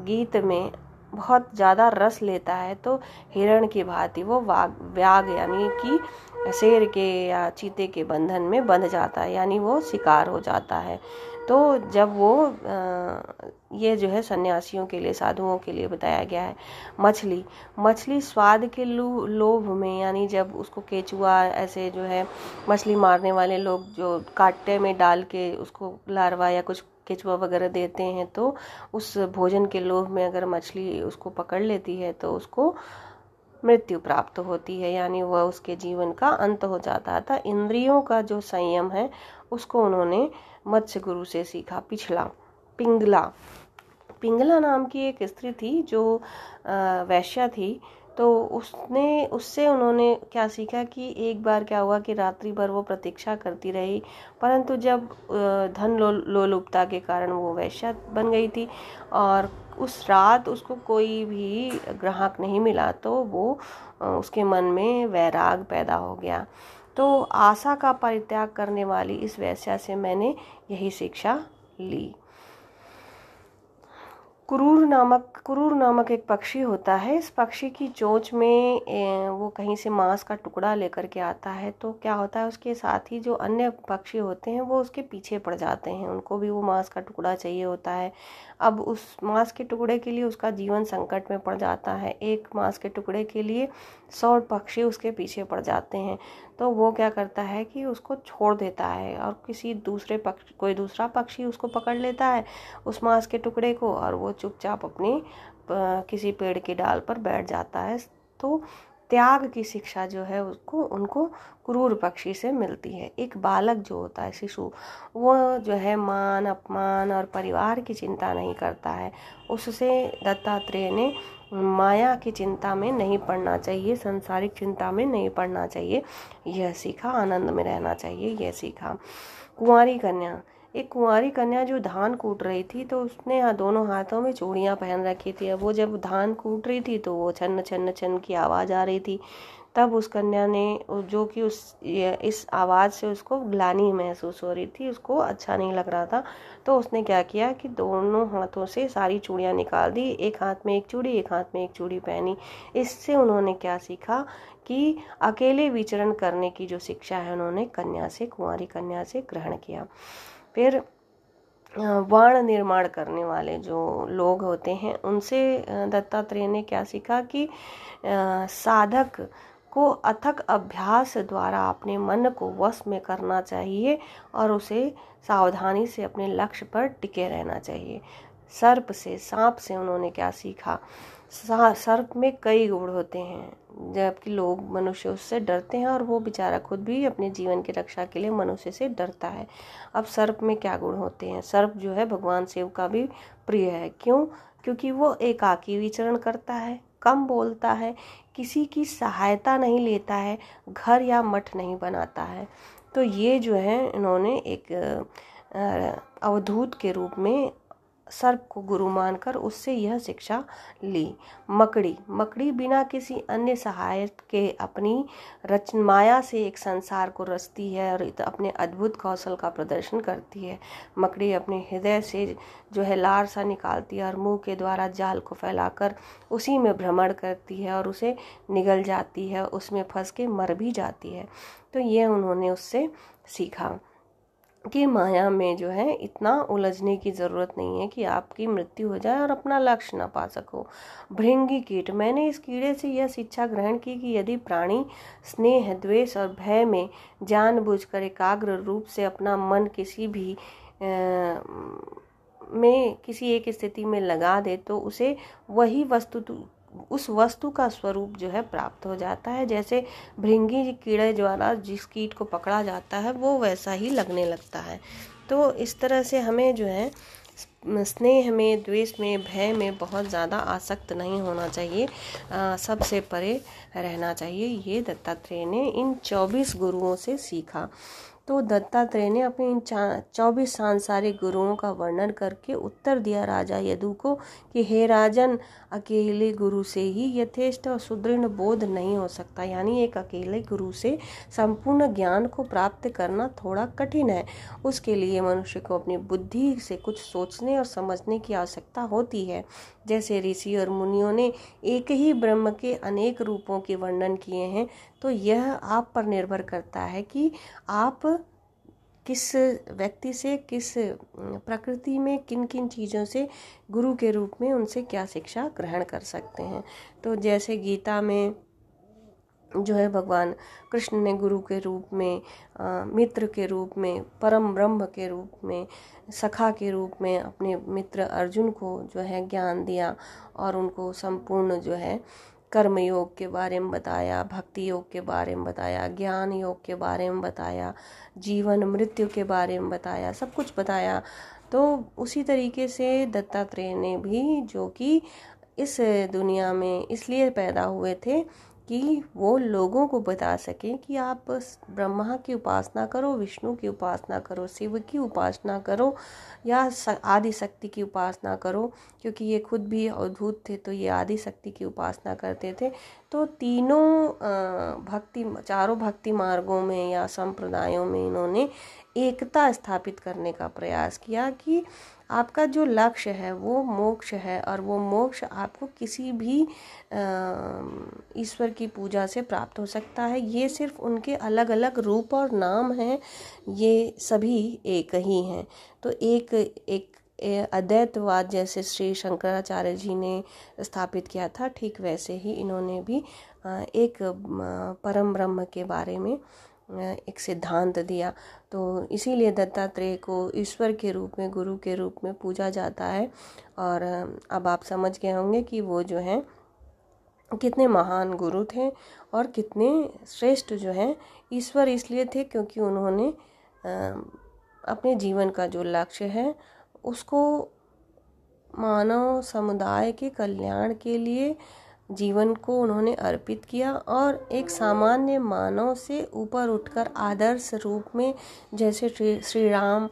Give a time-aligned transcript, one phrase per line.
[0.07, 0.71] गीत में
[1.15, 2.95] बहुत ज़्यादा रस लेता है तो
[3.35, 5.99] हिरण की भांति वो वाग व्याग यानी कि
[6.51, 10.77] शेर के या चीते के बंधन में बंध जाता है, यानी वो शिकार हो जाता
[10.79, 10.99] है।
[11.49, 12.31] तो जब वो
[13.79, 16.55] ये जो है सन्यासियों के लिए, साधुओं के लिए बताया गया है,
[17.01, 17.45] मछली
[17.79, 22.27] मछली स्वाद के लोभ में, यानी जब उसको केचुआ ऐसे जो है
[22.69, 27.69] मछली मारने वाले लोग जो काटे में डाल के उसको लारवा या कुछ केचुआ वगैरह
[27.69, 28.55] देते हैं तो
[28.95, 32.75] उस भोजन के लोभ में अगर मछली उसको पकड़ लेती है तो उसको
[33.65, 38.21] मृत्यु प्राप्त होती है, यानी वह उसके जीवन का अंत हो जाता था। इंद्रियों का
[38.23, 39.11] जो संयम है,
[39.51, 40.31] उसको उन्होंने
[40.67, 42.25] मत्स्य गुरु से सीखा। पिछला,
[42.79, 43.21] पिंगला।
[44.21, 46.23] पिंगला नाम की एक स्त्री थी जो
[47.09, 47.81] वैश्या थी।
[48.21, 52.83] तो उसने, उससे उन्होंने क्या सीखा कि एक बार क्या हुआ कि रात्रि भर वो
[52.83, 54.03] प्रतीक्षा करती रही,
[54.41, 55.07] परंतु जब
[55.77, 58.69] धन लो, लोलुपता के कारण वो वैश्या बन गई थी
[59.13, 63.59] और उस रात उसको कोई भी ग्राहक नहीं मिला तो वो
[64.03, 66.45] उसके मन में वैराग पैदा हो गया।
[66.97, 70.35] तो आशा का परित्याग करने वाली इस वैश्या से मैंने
[70.71, 71.43] यही शिक्षा
[71.81, 72.15] ली।
[74.51, 79.77] कुरूर नामक कुरूर नामक एक पक्षी होता है। इस पक्षी की चोंच में वो कहीं
[79.77, 83.21] से मांस का टुकड़ा लेकर के आता है तो क्या होता है, उसके साथ ही
[83.21, 86.89] जो अन्य पक्षी होते हैं, वो उसके पीछे पड़ जाते हैं। उनको भी वो मांस
[86.89, 88.13] का टुकड़ा चाहिए होता है।
[88.61, 92.49] अब उस मांस के टुकड़े के लिए उसका जीवन संकट में पड़ जाता है। एक
[92.57, 93.69] मांस के टुकड़े के लिए
[94.13, 96.19] सौ पक्षी उसके पीछे पड़ जाते हैं।
[96.61, 100.75] तो वो क्या करता है कि उसको छोड़ देता है और किसी दूसरे पक्ष, कोई
[100.75, 102.45] दूसरा पक्षी उसको पकड़ लेता है
[102.87, 105.23] उस मांस के टुकड़े को और वो चुपचाप अपनी
[105.71, 107.99] किसी पेड़ की डाल पर बैठ जाता है।
[108.41, 108.63] तो
[109.11, 111.25] त्याग की शिक्षा जो है उसको, उनको
[111.67, 114.71] क्रूर पक्षी से मिलती है। एक बालक जो होता है, शिशु,
[115.17, 119.13] वो जो है मान, अपमान और परिवार की चिंता नहीं करता है।
[119.51, 121.15] उससे दत्तात्रेय ने
[121.53, 126.03] माया की चिंता में नहीं पड़ना चाहिए, संसारिक चिंता में नहीं पड़ना चाहिए।
[126.47, 128.99] यह सीखा, आनंद में रहना चाहिए, यह सीखा।
[129.59, 130.41] कुंवारी कन्या
[130.75, 135.05] एक कुंवारी कन्या जो धान कूट रही थी तो उसने दोनों हाथों में चूड़ियाँ पहन
[135.05, 138.35] रखी थी। अब वो जब धान कूट रही थी तो वो छन्न छन्न छन्न की
[138.35, 139.19] आवाज़ आ रही थी।
[139.75, 144.67] तब उस कन्या ने जो कि उस इस आवाज़ से उसको ग्लानी महसूस हो रही
[144.69, 146.23] थी, उसको अच्छा नहीं लग रहा था।
[146.67, 150.77] तो उसने क्या किया कि दोनों हाथों से सारी चूड़ियाँ निकाल दी। एक हाथ में
[150.77, 152.37] एक चूड़ी, एक हाथ में एक चूड़ी पहनी।
[152.77, 154.25] इससे उन्होंने क्या सीखा
[154.67, 159.57] कि अकेले विचरण करने की जो शिक्षा है, उन्होंने कन्या से, कुंवारी कन्या से ग्रहण
[159.57, 159.87] किया।
[160.61, 160.83] फिर
[161.75, 165.39] वाण निर्माण करने वाले जो लोग होते हैं, उनसे
[165.93, 167.49] दत्तात्रेय ने क्या सीखा कि
[168.05, 169.21] साधक
[169.73, 173.99] को अथक अभ्यास द्वारा अपने मन को वश में करना चाहिए
[174.35, 174.83] और उसे
[175.29, 178.01] सावधानी से अपने लक्ष्य पर टिके रहना चाहिए।
[178.53, 180.79] सर्प से, सांप से उन्होंने क्या सीखा?
[181.33, 186.59] सर्प में कई गुण होते हैं, जबकि लोग मनुष्य उससे डरते हैं और वो बेचारा
[186.59, 189.47] खुद भी अपने जीवन की रक्षा के लिए मनुष्य से डरता है।
[189.95, 191.41] अब सर्प में क्या गुण होते हैं?
[191.41, 193.09] सर्प जो है भगवान शिव का भी
[193.47, 194.25] प्रिय है। क्यों?
[194.65, 197.95] क्योंकि वो एकाकी विचरण करता है, कम बोलता है,
[198.35, 202.47] किसी की सहायता नहीं लेता है, घर या मठ नहीं बनाता है।
[202.95, 204.73] तो ये जो है, इन्होंने एक
[206.23, 207.53] अवधूत के रूप में
[208.11, 210.45] सर्प को गुरु मानकर उससे यह शिक्षा
[210.85, 211.15] ली।
[211.51, 215.05] मकड़ी। मकड़ी बिना किसी अन्य सहायक के अपनी
[215.47, 220.45] रच माया से एक संसार को रचती है और अपने अद्भुत कौशल का प्रदर्शन करती
[220.45, 220.59] है।
[220.99, 222.37] मकड़ी अपने हृदय से
[222.73, 225.95] जो है लार सा निकालती है और मुँह के द्वारा जाल को फैलाकर
[226.31, 228.17] उसी में भ्रमण करती है और उसे
[228.51, 231.29] निगल जाती है। उसमें फंस के मर भी जाती है।
[231.73, 232.91] तो ये उन्होंने उससे
[233.27, 233.79] सीखा।
[234.65, 238.99] कि माया में जो है इतना उलझने की ज़रूरत नहीं है कि आपकी मृत्यु हो
[238.99, 240.67] जाए और अपना लक्ष्य ना पा सको।
[241.13, 244.85] भृंगी कीट, मैंने इस कीड़े से यह शिक्षा ग्रहण की कि यदि प्राणी
[245.25, 246.89] स्नेह, द्वेष और भय में
[247.23, 250.37] जानबूझकर एकाग्र रूप से अपना मन किसी भी
[252.53, 255.17] में किसी एक स्थिति में लगा दे तो उसे
[255.51, 256.21] वही वस्तु
[256.91, 259.85] उस वस्तु का स्वरूप जो है प्राप्त हो जाता है। जैसे
[260.21, 264.81] भृंगी कीड़े द्वारा जिस कीट को पकड़ा जाता है, वो वैसा ही लगने लगता है।
[265.31, 266.91] तो इस तरह से हमें जो है,
[267.67, 271.87] स्नेह में, द्वेष में, भय में बहुत ज़्यादा आसक्त नहीं होना चाहिए।
[272.59, 273.41] सबसे परे
[273.77, 277.69] रहना चाहिए। ये दत्तात्रेय ने इन चौबीस गुरुओं से सीखा।
[278.29, 279.61] तो दत्तात्रेय ने अपने इन
[280.15, 284.15] चौबीस सांसारिक गुरुओं का वर्णन करके उत्तर दिया राजा यदु को
[284.53, 285.39] कि हे राजन,
[285.73, 290.71] अकेले गुरु से ही यथेष्ट और सुदृढ़ बोध नहीं हो सकता। यानी एक अकेले गुरु
[290.73, 290.99] से
[291.37, 294.25] संपूर्ण ज्ञान को प्राप्त करना थोड़ा कठिन है।
[294.65, 299.45] उसके लिए मनुष्य को अपनी बुद्धि से कुछ सोचने और समझने की आवश्यकता होती है।
[299.89, 301.33] जैसे ऋषि और मुनियों ने
[301.65, 304.67] एक ही ब्रह्म के अनेक रूपों के वर्णन किए हैं
[305.03, 307.31] तो यह आप पर निर्भर करता है कि
[307.69, 308.20] आप
[309.11, 309.37] किस
[309.71, 310.75] व्यक्ति से किस
[311.19, 313.29] प्रकृति में किन किन चीज़ों से
[313.71, 316.65] गुरु के रूप में उनसे क्या शिक्षा ग्रहण कर सकते हैं?
[317.05, 318.35] तो जैसे गीता में
[319.57, 320.35] जो है भगवान
[320.73, 322.23] कृष्ण ने गुरु के रूप में
[322.61, 325.67] आ, मित्र के रूप में परम ब्रह्म के रूप में
[326.11, 329.97] सखा के रूप में अपने मित्र अर्जुन को जो है ज्ञान दिया
[330.37, 332.01] और उनको संपूर्ण जो है
[332.53, 336.75] कर्म योग के बारे में बताया, भक्ति योग के बारे में बताया, ज्ञान योग के
[336.75, 337.75] बारे में बताया,
[338.19, 341.03] जीवन मृत्यु के बारे में बताया, सब कुछ बताया।
[341.53, 345.03] तो उसी तरीके से दत्तात्रेय ने भी जो कि
[345.59, 345.77] इस
[346.13, 348.25] दुनिया में इसलिए पैदा हुए थे
[348.71, 354.19] कि वो लोगों को बता सकें कि आप ब्रह्मा की उपासना करो, विष्णु की उपासना
[354.19, 355.95] करो, शिव की उपासना करो
[356.47, 356.71] या
[357.05, 361.51] आदि शक्ति की उपासना करो। क्योंकि ये खुद भी अवधूत थे तो ये आदि शक्ति
[361.51, 362.71] की उपासना करते थे।
[363.13, 364.09] तो तीनों
[364.85, 368.49] भक्ति, चारों भक्ति मार्गों में या संप्रदायों में इन्होंने
[368.97, 371.63] एकता स्थापित करने का प्रयास किया कि
[372.11, 376.41] आपका जो लक्ष्य है, वो मोक्ष है और वो मोक्ष आपको किसी भी
[378.23, 382.33] ईश्वर की पूजा से प्राप्त हो सकता है। ये सिर्फ़ उनके अलग अलग रूप और
[382.33, 382.99] नाम हैं,
[383.49, 385.47] ये सभी एक ही हैं।
[385.83, 390.23] तो एक एक अद्वैतवाद जैसे श्री शंकराचार्य जी ने
[390.61, 393.03] स्थापित किया था, ठीक वैसे ही इन्होंने भी
[393.77, 393.99] एक
[394.85, 396.19] परम ब्रह्म के बारे में
[396.73, 398.13] एक सिद्धांत दिया।
[398.53, 403.11] तो इसीलिए दत्तात्रेय को ईश्वर के रूप में, गुरु के रूप में पूजा जाता है।
[403.59, 403.83] और
[404.31, 406.23] अब आप समझ गए होंगे कि वो जो हैं,
[407.31, 408.69] कितने महान गुरु थे
[409.15, 409.69] और कितने
[410.09, 410.95] श्रेष्ठ जो हैं,
[411.33, 413.13] ईश्वर इसलिए थे क्योंकि उन्होंने
[414.65, 416.35] अपने जीवन का जो लक्ष्य है
[416.85, 417.49] उसको
[418.59, 421.37] मानव समुदाय के कल्याण के लिए
[421.91, 428.15] जीवन को उन्होंने अर्पित किया और एक सामान्य मानव से ऊपर उठकर आदर्श रूप में
[428.55, 428.89] जैसे
[429.23, 429.89] श्री राम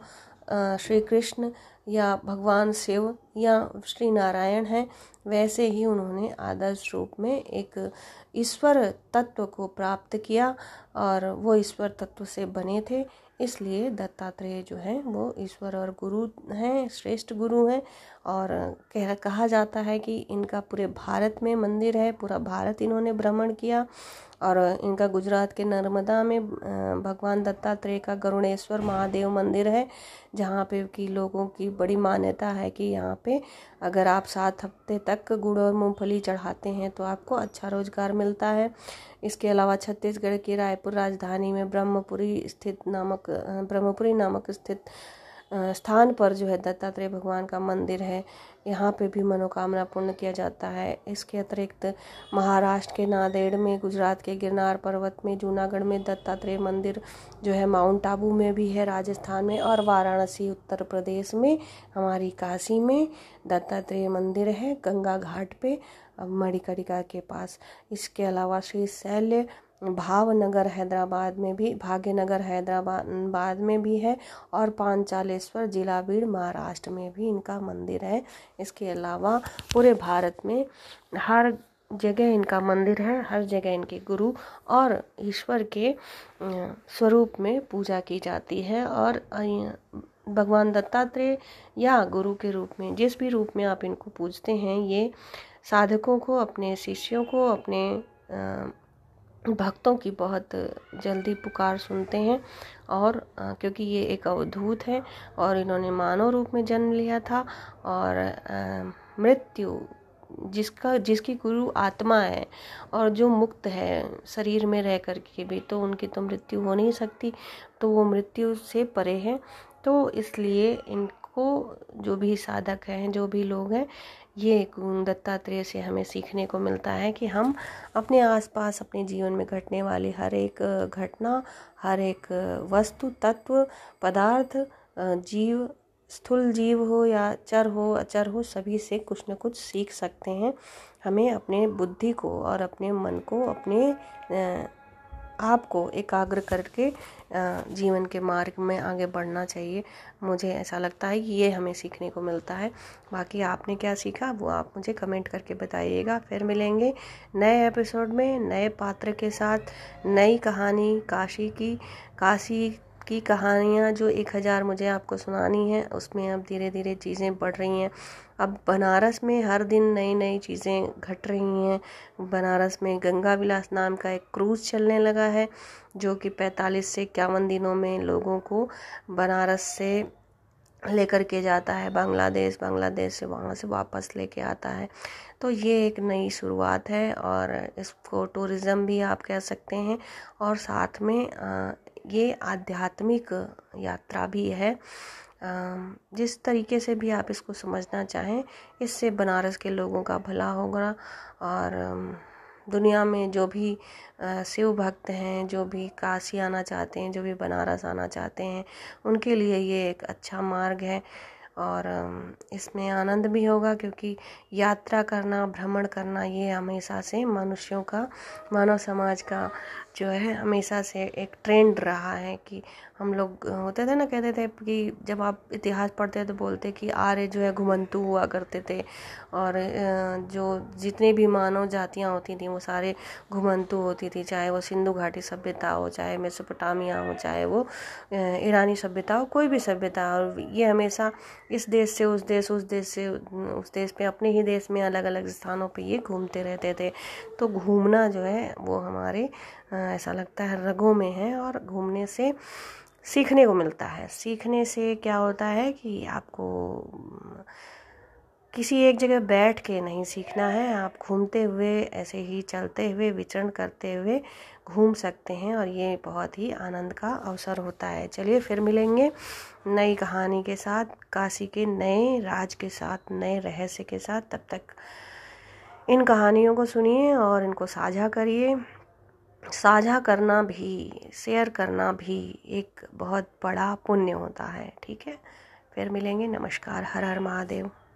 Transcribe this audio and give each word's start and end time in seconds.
श्री 0.51 0.99
कृष्ण 1.01 1.51
या 1.87 2.19
भगवान 2.25 2.71
शिव 2.71 3.17
या 3.37 3.71
श्री 3.85 4.11
नारायण 4.11 4.65
हैं, 4.65 4.89
वैसे 5.27 5.67
ही 5.67 5.85
उन्होंने 5.85 6.29
आदर्श 6.39 6.93
रूप 6.93 7.11
में 7.19 7.43
एक 7.43 7.91
ईश्वर 8.35 8.83
तत्व 9.13 9.45
को 9.45 9.67
प्राप्त 9.67 10.17
किया 10.17 10.55
और 10.95 11.25
वो 11.25 11.55
ईश्वर 11.55 11.95
तत्व 11.99 12.25
से 12.25 12.45
बने 12.45 12.81
थे। 12.91 13.05
इसलिए 13.41 13.89
दत्तात्रेय 13.89 14.61
जो 14.61 14.75
है, 14.75 15.01
वो 15.01 15.33
ईश्वर 15.37 15.75
और 15.75 15.91
गुरु 15.99 16.27
हैं, 16.51 16.87
श्रेष्ठ 16.89 17.33
गुरु 17.33 17.65
हैं 17.67 17.81
और 18.25 18.47
कह, 18.93 19.13
कहा 19.13 19.47
जाता 19.47 19.79
है 19.79 19.99
कि 19.99 20.17
इनका 20.19 20.59
पूरे 20.59 20.87
भारत 20.87 21.35
में 21.43 21.55
मंदिर 21.55 21.97
है, 21.97 22.11
पूरा 22.11 22.37
भारत 22.37 22.81
इन्होंने 22.81 23.13
भ्रमण 23.13 23.53
किया। 23.53 23.85
और 24.41 24.57
इनका 24.83 25.07
गुजरात 25.07 25.53
के 25.53 25.63
नर्मदा 25.63 26.21
में 26.23 26.49
भगवान 27.03 27.43
दत्तात्रेय 27.43 27.99
का 27.99 28.15
गरुणेश्वर 28.17 28.81
महादेव 28.81 29.29
मंदिर 29.29 29.67
है, 29.67 29.87
जहाँ 30.35 30.63
पे 30.65 30.83
कि 30.95 31.07
लोगों 31.07 31.45
की 31.47 31.69
बड़ी 31.71 31.95
मान्यता 31.97 32.47
है 32.49 32.69
कि 32.69 32.83
यहाँ 32.83 33.19
पे 33.25 33.41
अगर 33.81 34.07
आप 34.07 34.25
सात 34.27 34.63
हफ़्ते 34.63 34.97
तक 35.07 35.33
गुड़ 35.33 35.57
और 35.59 35.73
मूंगफली 35.73 36.19
चढ़ाते 36.21 36.69
हैं 36.71 36.89
तो 36.91 37.03
आपको 37.03 37.35
अच्छा 37.35 37.67
रोज़गार 37.67 38.11
मिलता 38.13 38.47
है। 38.49 38.69
इसके 39.23 39.47
अलावा 39.49 39.75
छत्तीसगढ़ 39.75 40.37
की 40.37 40.55
रायपुर 40.55 40.93
राजधानी 40.93 41.51
में 41.51 41.69
ब्रह्मपुरी 41.69 42.43
स्थित 42.47 42.87
नामक 42.87 43.29
ब्रह्मपुरी 43.69 44.13
नामक 44.13 44.51
स्थित 44.51 44.83
स्थान 45.51 46.13
पर 46.13 46.33
जो 46.33 46.47
है 46.47 46.57
दत्तात्रेय 46.57 47.09
भगवान 47.09 47.45
का 47.45 47.59
मंदिर 47.59 48.03
है। 48.03 48.23
यहाँ 48.67 48.91
पे 48.91 49.07
भी 49.07 49.23
मनोकामना 49.23 49.83
पूर्ण 49.83 50.13
किया 50.13 50.31
जाता 50.31 50.67
है। 50.67 50.97
इसके 51.07 51.37
अतिरिक्त 51.37 51.85
महाराष्ट्र 52.33 52.93
के 52.97 53.05
नांदेड़ 53.05 53.55
में, 53.55 53.79
गुजरात 53.79 54.21
के 54.21 54.35
गिरनार 54.35 54.77
पर्वत 54.77 55.17
में, 55.25 55.37
जूनागढ़ 55.37 55.83
में 55.83 56.01
दत्तात्रेय 56.03 56.57
मंदिर 56.57 57.01
जो 57.43 57.51
है 57.51 57.65
माउंट 57.65 58.05
आबू 58.07 58.31
में 58.31 58.53
भी 58.53 58.69
है, 58.69 58.85
राजस्थान 58.85 59.45
में 59.45 59.59
और 59.59 59.81
वाराणसी, 59.81 60.49
उत्तर 60.49 60.83
प्रदेश 60.83 61.33
में, 61.33 61.57
हमारी 61.95 62.29
काशी 62.29 62.79
में 62.79 63.07
दत्तात्रेय 63.47 64.07
मंदिर 64.09 64.49
है, 64.49 64.73
गंगा 64.85 65.17
घाट 65.17 65.53
पे 65.61 65.79
मणिकर्णिका 66.21 67.01
के 67.01 67.19
पास। 67.19 67.59
इसके 67.91 68.23
अलावा 68.23 68.59
श्री 68.59 68.85
शैल्य 68.87 69.45
भावनगर 69.81 70.67
हैदराबाद 70.67 71.37
में 71.37 71.55
भी, 71.55 71.73
भाग्यनगर 71.75 72.41
हैदराबाद 72.41 73.59
में 73.59 73.81
भी 73.81 73.97
है 73.99 74.17
और 74.53 74.69
पांचालेश्वर 74.69 75.65
जिला 75.67 76.01
बीड़ 76.01 76.25
महाराष्ट्र 76.25 76.91
में 76.91 77.11
भी 77.13 77.27
इनका 77.27 77.59
मंदिर 77.61 78.05
है। 78.05 78.21
इसके 78.59 78.89
अलावा 78.89 79.37
पूरे 79.73 79.93
भारत 79.93 80.45
में 80.45 80.65
हर 81.17 81.53
जगह 81.91 82.33
इनका 82.33 82.59
मंदिर 82.59 83.01
है, 83.01 83.21
हर 83.23 83.43
जगह 83.43 83.69
इनके 83.69 83.99
गुरु 83.99 84.31
और 84.69 85.01
ईश्वर 85.19 85.63
के 85.73 85.95
स्वरूप 86.97 87.39
में 87.39 87.59
पूजा 87.65 87.99
की 87.99 88.19
जाती 88.19 88.61
है 88.61 88.85
और 88.85 89.21
भगवान 90.29 90.71
दत्तात्रेय 90.71 91.37
या 91.77 92.03
गुरु 92.05 92.33
के 92.33 92.51
रूप 92.51 92.69
में, 92.79 92.93
जिस 92.95 93.17
भी 93.19 93.29
रूप 93.29 93.55
में 93.55 93.63
आप 93.65 93.83
इनको 93.85 94.11
पूजते 94.17 94.51
हैं, 94.51 94.77
ये 94.77 95.11
साधकों 95.69 96.17
को, 96.19 96.37
अपने 96.37 96.75
शिष्यों 96.75 97.23
को, 97.23 97.45
अपने 97.47 97.81
भक्तों 99.47 99.95
की 99.95 100.11
बहुत 100.11 100.55
जल्दी 101.03 101.33
पुकार 101.33 101.77
सुनते 101.77 102.17
हैं 102.17 102.39
और 102.89 103.21
क्योंकि 103.39 103.83
ये 103.83 104.01
एक 104.03 104.27
अवधूत 104.27 104.83
है 104.87 105.01
और 105.37 105.57
इन्होंने 105.57 105.91
मानव 105.91 106.29
रूप 106.29 106.53
में 106.53 106.63
जन्म 106.65 106.91
लिया 106.93 107.19
था 107.19 107.45
और 107.85 108.91
मृत्यु 109.19 109.79
जिसका, 110.45 110.97
जिसकी 110.97 111.33
गुरु 111.35 111.69
आत्मा 111.77 112.19
है 112.19 112.45
और 112.93 113.09
जो 113.09 113.29
मुक्त 113.29 113.67
है 113.67 114.09
शरीर 114.25 114.65
में 114.65 114.81
रह 114.81 114.97
कर 114.97 115.19
के 115.19 115.43
भी 115.43 115.59
तो 115.59 115.81
उनकी 115.81 116.07
तो 116.07 116.21
मृत्यु 116.21 116.61
हो 116.61 116.73
नहीं 116.73 116.91
सकती 116.91 117.33
तो 117.81 117.89
वो 117.89 118.03
मृत्यु 118.03 118.53
से 118.55 118.83
परे 118.95 119.17
हैं। 119.19 119.39
तो 119.85 120.09
इसलिए 120.09 120.71
इनको 120.87 121.77
जो 121.95 122.15
भी 122.15 122.35
साधक 122.37 122.79
हैं, 122.87 123.11
जो 123.11 123.27
भी 123.27 123.43
लोग 123.43 123.71
हैं 123.73 123.85
ये 124.37 124.67
दत्तात्रेय 124.77 125.63
से 125.63 125.79
हमें 125.79 126.03
सीखने 126.03 126.45
को 126.45 126.59
मिलता 126.59 126.91
है 126.91 127.11
कि 127.11 127.27
हम 127.27 127.53
अपने 127.95 128.19
आसपास, 128.19 128.81
अपने 128.81 129.03
जीवन 129.03 129.33
में 129.33 129.45
घटने 129.47 129.81
वाली 129.81 130.11
हर 130.11 130.33
एक 130.33 130.89
घटना, 130.93 131.43
हर 131.81 131.99
एक 131.99 132.27
वस्तु, 132.71 133.09
तत्व, 133.21 133.65
पदार्थ 134.01 134.57
जीव, 134.99 135.69
स्थूल 136.09 136.51
जीव 136.53 136.83
हो 136.83 137.05
या 137.05 137.33
चर 137.47 137.67
हो, 137.67 137.91
अचर 137.93 138.27
हो, 138.27 138.43
सभी 138.43 138.77
से 138.77 138.99
कुछ 138.99 139.23
न 139.29 139.33
कुछ 139.33 139.57
सीख 139.57 139.91
सकते 139.91 140.31
हैं। 140.31 140.53
हमें 141.03 141.31
अपने 141.31 141.67
बुद्धि 141.67 142.11
को 142.11 142.41
और 142.43 142.61
अपने 142.61 142.91
मन 142.91 143.19
को, 143.19 143.41
अपने 143.45 143.95
आप 145.39 145.65
को 145.65 145.89
एकाग्र 145.89 146.39
करके 146.49 146.91
जीवन 147.73 148.05
के 148.05 148.19
मार्ग 148.19 148.59
में 148.59 148.77
आगे 148.79 149.05
बढ़ना 149.05 149.43
चाहिए। 149.45 149.83
मुझे 150.23 150.49
ऐसा 150.51 150.77
लगता 150.77 151.07
है 151.07 151.19
कि 151.21 151.31
ये 151.31 151.49
हमें 151.51 151.73
सीखने 151.73 152.09
को 152.09 152.21
मिलता 152.21 152.55
है। 152.55 152.71
बाकी 153.13 153.41
आपने 153.41 153.75
क्या 153.75 153.93
सीखा, 153.95 154.31
वो 154.31 154.47
आप 154.47 154.73
मुझे 154.77 154.93
कमेंट 154.93 155.27
करके 155.27 155.53
बताइएगा। 155.53 156.17
फिर 156.19 156.43
मिलेंगे 156.43 156.93
नए 157.35 157.65
एपिसोड 157.67 158.13
में, 158.13 158.39
नए 158.39 158.69
पात्र 158.69 159.11
के 159.11 159.29
साथ, 159.31 159.59
नई 160.05 160.37
कहानी, 160.37 160.99
काशी 161.09 161.49
की, 161.49 161.75
काशी 162.19 162.69
की 163.09 163.19
कहानियाँ 163.21 163.91
जो 163.91 164.09
एक 164.11 164.35
हज़ार 164.35 164.63
मुझे 164.63 164.87
आपको 164.87 165.17
सुनानी 165.17 165.71
है, 165.71 165.83
उसमें 165.85 166.29
अब 166.31 166.43
धीरे 166.49 166.69
धीरे 166.71 166.95
चीज़ें 166.97 167.37
बढ़ 167.37 167.55
रही 167.55 167.81
हैं। 167.81 167.89
अब 168.39 168.57
बनारस 168.67 169.19
में 169.23 169.41
हर 169.43 169.63
दिन 169.63 169.83
नई 169.93 170.13
नई 170.15 170.37
चीज़ें 170.39 170.87
घट 170.99 171.27
रही 171.27 171.65
हैं। 171.65 171.79
बनारस 172.29 172.77
में 172.83 172.97
गंगा 173.03 173.33
विलास 173.35 173.69
नाम 173.73 173.95
का 173.95 174.11
एक 174.11 174.25
क्रूज़ 174.33 174.69
चलने 174.69 174.99
लगा 174.99 175.25
है, 175.27 175.47
जो 175.97 176.15
कि 176.15 176.29
45 176.31 176.87
से 176.87 177.01
इक्यावन 177.01 177.47
दिनों 177.47 177.75
में 177.75 177.99
लोगों 178.01 178.39
को 178.41 178.67
बनारस 179.11 179.61
से 179.77 179.91
लेकर 180.83 181.23
के 181.23 181.41
जाता 181.41 181.73
है। 181.73 181.89
बांग्लादेश 181.89 182.57
बांग्लादेश 182.61 183.13
से 183.13 183.25
वहाँ 183.25 183.55
से 183.55 183.67
वापस 183.67 184.09
लेके 184.15 184.41
आता 184.41 184.69
है। 184.69 184.87
तो 185.41 185.49
ये 185.49 185.85
एक 185.87 185.99
नई 185.99 186.29
शुरुआत 186.29 186.89
है 186.89 187.11
और 187.13 187.51
इसको 187.79 188.25
टूरिज़्म 188.25 188.85
भी 188.85 188.99
आप 189.01 189.21
कह 189.21 189.39
सकते 189.41 189.75
हैं। 189.75 189.97
और 190.41 190.57
साथ 190.57 191.01
में 191.01 191.29
ये 192.11 192.31
आध्यात्मिक 192.33 193.33
यात्रा 193.77 194.25
भी 194.27 194.49
है। 194.49 194.77
जिस 195.43 196.43
तरीके 196.43 196.79
से 196.79 196.95
भी 196.95 197.09
आप 197.09 197.31
इसको 197.31 197.53
समझना 197.53 198.03
चाहें, 198.03 198.43
इससे 198.81 199.09
बनारस 199.11 199.57
के 199.57 199.69
लोगों 199.69 200.03
का 200.03 200.17
भला 200.17 200.49
होगा 200.51 200.95
और 201.41 202.17
दुनिया 202.69 203.03
में 203.05 203.31
जो 203.31 203.47
भी 203.47 203.77
शिव 204.45 204.73
भक्त 204.73 205.09
हैं, 205.09 205.47
जो 205.47 205.65
भी 205.65 205.87
काशी 205.97 206.39
आना 206.39 206.61
चाहते 206.61 206.99
हैं, 206.99 207.11
जो 207.11 207.23
भी 207.23 207.33
बनारस 207.33 207.85
आना 207.85 208.07
चाहते 208.07 208.43
हैं, 208.43 208.63
उनके 209.05 209.35
लिए 209.35 209.57
ये 209.57 209.89
एक 209.89 210.03
अच्छा 210.03 210.41
मार्ग 210.41 210.83
है। 210.83 211.01
और 211.57 211.85
इसमें 212.53 212.89
आनंद 212.89 213.25
भी 213.25 213.43
होगा 213.45 213.73
क्योंकि 213.75 214.15
यात्रा 214.53 215.01
करना, 215.03 215.45
भ्रमण 215.45 215.87
करना, 215.87 216.23
ये 216.23 216.49
हमेशा 216.51 216.99
से 217.01 217.23
मनुष्यों 217.25 217.81
का, 217.83 218.07
मानव 218.53 218.77
समाज 218.77 219.21
का 219.21 219.49
जो 219.99 220.07
है, 220.07 220.33
हमेशा 220.33 220.81
से 220.81 221.03
एक 221.17 221.35
ट्रेंड 221.43 221.79
रहा 221.79 222.13
है 222.13 222.35
कि 222.47 222.61
हम 222.99 223.13
लोग, 223.13 223.47
होते 223.49 223.85
थे 223.87 223.95
ना, 223.95 224.05
कहते 224.05 224.31
थे 224.33 224.47
कि 224.47 224.97
जब 225.05 225.21
आप 225.21 225.41
इतिहास 225.53 225.91
पढ़ते 225.97 226.23
तो 226.25 226.33
बोलते 226.33 226.71
कि 226.71 226.89
आर्य 226.89 227.27
जो 227.27 227.39
है 227.41 227.51
घुमंतु 227.53 227.99
हुआ 227.99 228.25
करते 228.25 228.61
थे 228.69 228.79
और 229.33 229.53
जो 230.31 230.45
जितने 230.79 231.11
भी 231.13 231.27
मानव 231.27 231.65
जातियाँ 231.67 232.11
होती 232.11 232.35
थी, 232.35 232.47
वो 232.47 232.59
सारे 232.59 232.93
घुमंतु 233.31 233.77
होती 233.77 234.09
थी, 234.09 234.23
चाहे 234.23 234.49
वो 234.49 234.61
सिंधु 234.61 234.93
घाटी 234.93 235.21
सभ्यता 235.21 235.69
हो, 235.69 235.89
चाहे 235.89 236.17
मेसोपोटामिया 236.17 236.99
हो, 236.99 237.13
चाहे 237.13 237.45
वो 237.45 237.65
ईरानी 238.13 238.75
सभ्यता 238.75 239.15
हो, 239.15 239.25
कोई 239.25 239.47
भी 239.47 239.59
सभ्यता 239.59 240.07
और 240.15 240.39
ये 240.51 240.65
हमेशा 240.65 241.11
इस 241.51 241.69
देश 241.69 241.89
से, 241.91 242.05
उस 242.05 242.25
देश 242.25 242.51
उस 242.51 242.63
देश 242.63 242.87
से, 242.87 243.07
उस 243.09 243.71
देश 243.73 243.91
पे, 243.91 244.03
अपने 244.05 244.29
ही 244.31 244.43
देश 244.43 244.67
में 244.71 244.81
अलग 244.81 245.03
अलग 245.03 245.27
स्थानों 245.29 245.67
पे 245.67 245.83
ये 245.83 245.97
घूमते 245.97 246.43
रहते 246.43 246.73
थे। 246.79 246.91
तो 247.39 247.47
घूमना 247.47 248.07
जो 248.07 248.21
है, 248.21 248.53
वो 248.59 248.77
हमारे 248.79 249.29
ऐसा 249.73 250.11
लगता 250.11 250.43
है, 250.43 250.69
रगों 250.69 250.93
में 250.93 251.11
है 251.11 251.35
और 251.35 251.63
घूमने 251.65 252.05
से 252.05 252.33
सीखने 253.03 253.45
को 253.45 253.53
मिलता 253.53 253.85
है। 253.85 254.07
सीखने 254.07 254.65
से 254.65 254.95
क्या 254.95 255.15
होता 255.15 255.45
है 255.45 255.71
कि 255.71 256.05
आपको 256.05 256.83
किसी 258.53 258.81
एक 258.81 258.97
जगह 258.97 259.19
बैठ 259.19 259.59
के 259.59 259.81
नहीं 259.81 260.03
सीखना 260.03 260.47
है। 260.47 260.73
आप 260.73 260.93
घूमते 261.01 261.43
हुए, 261.43 261.81
ऐसे 261.83 262.17
ही 262.17 262.41
चलते 262.41 262.91
हुए, 262.91 263.11
विचरण 263.11 263.49
करते 263.49 263.93
हुए 263.93 264.21
घूम 264.67 264.93
सकते 264.93 265.33
हैं 265.33 265.55
और 265.55 265.67
ये 265.67 265.99
बहुत 266.05 266.37
ही 266.39 266.51
आनंद 266.51 266.93
का 266.93 267.09
अवसर 267.09 267.57
होता 267.57 267.87
है। 267.87 268.07
चलिए, 268.07 268.39
फिर 268.39 268.61
मिलेंगे 268.61 269.11
नई 269.67 269.95
कहानी 269.95 270.43
के 270.43 270.55
साथ, 270.55 270.85
काशी 271.13 271.47
के 271.47 271.65
नए 271.65 272.19
राज 272.19 272.53
के 272.53 272.69
साथ, 272.69 272.97
नए 273.11 273.39
रहस्य 273.39 273.83
के 273.83 273.99
साथ। 273.99 274.21
तब 274.21 274.39
तक 274.49 274.61
इन 275.89 276.03
कहानियों 276.03 276.55
को 276.55 276.65
सुनिए 276.65 277.15
और 277.15 277.43
इनको 277.43 277.65
साझा 277.65 278.07
करिए। 278.07 278.55
साझा 279.43 279.99
करना 279.99 280.43
भी 280.43 280.91
शेयर 281.13 281.49
करना 281.49 281.91
भी 281.91 282.39
एक 282.45 282.81
बहुत 282.93 283.31
बड़ा 283.43 283.75
पुण्य 283.75 284.11
होता 284.11 284.43
है, 284.43 284.73
ठीक 284.83 285.07
है? 285.07 285.17
फिर 285.73 285.89
मिलेंगे, 285.89 286.27
नमस्कार, 286.27 286.83
हर 286.83 287.03
हर 287.03 287.19
महादेव। 287.19 287.71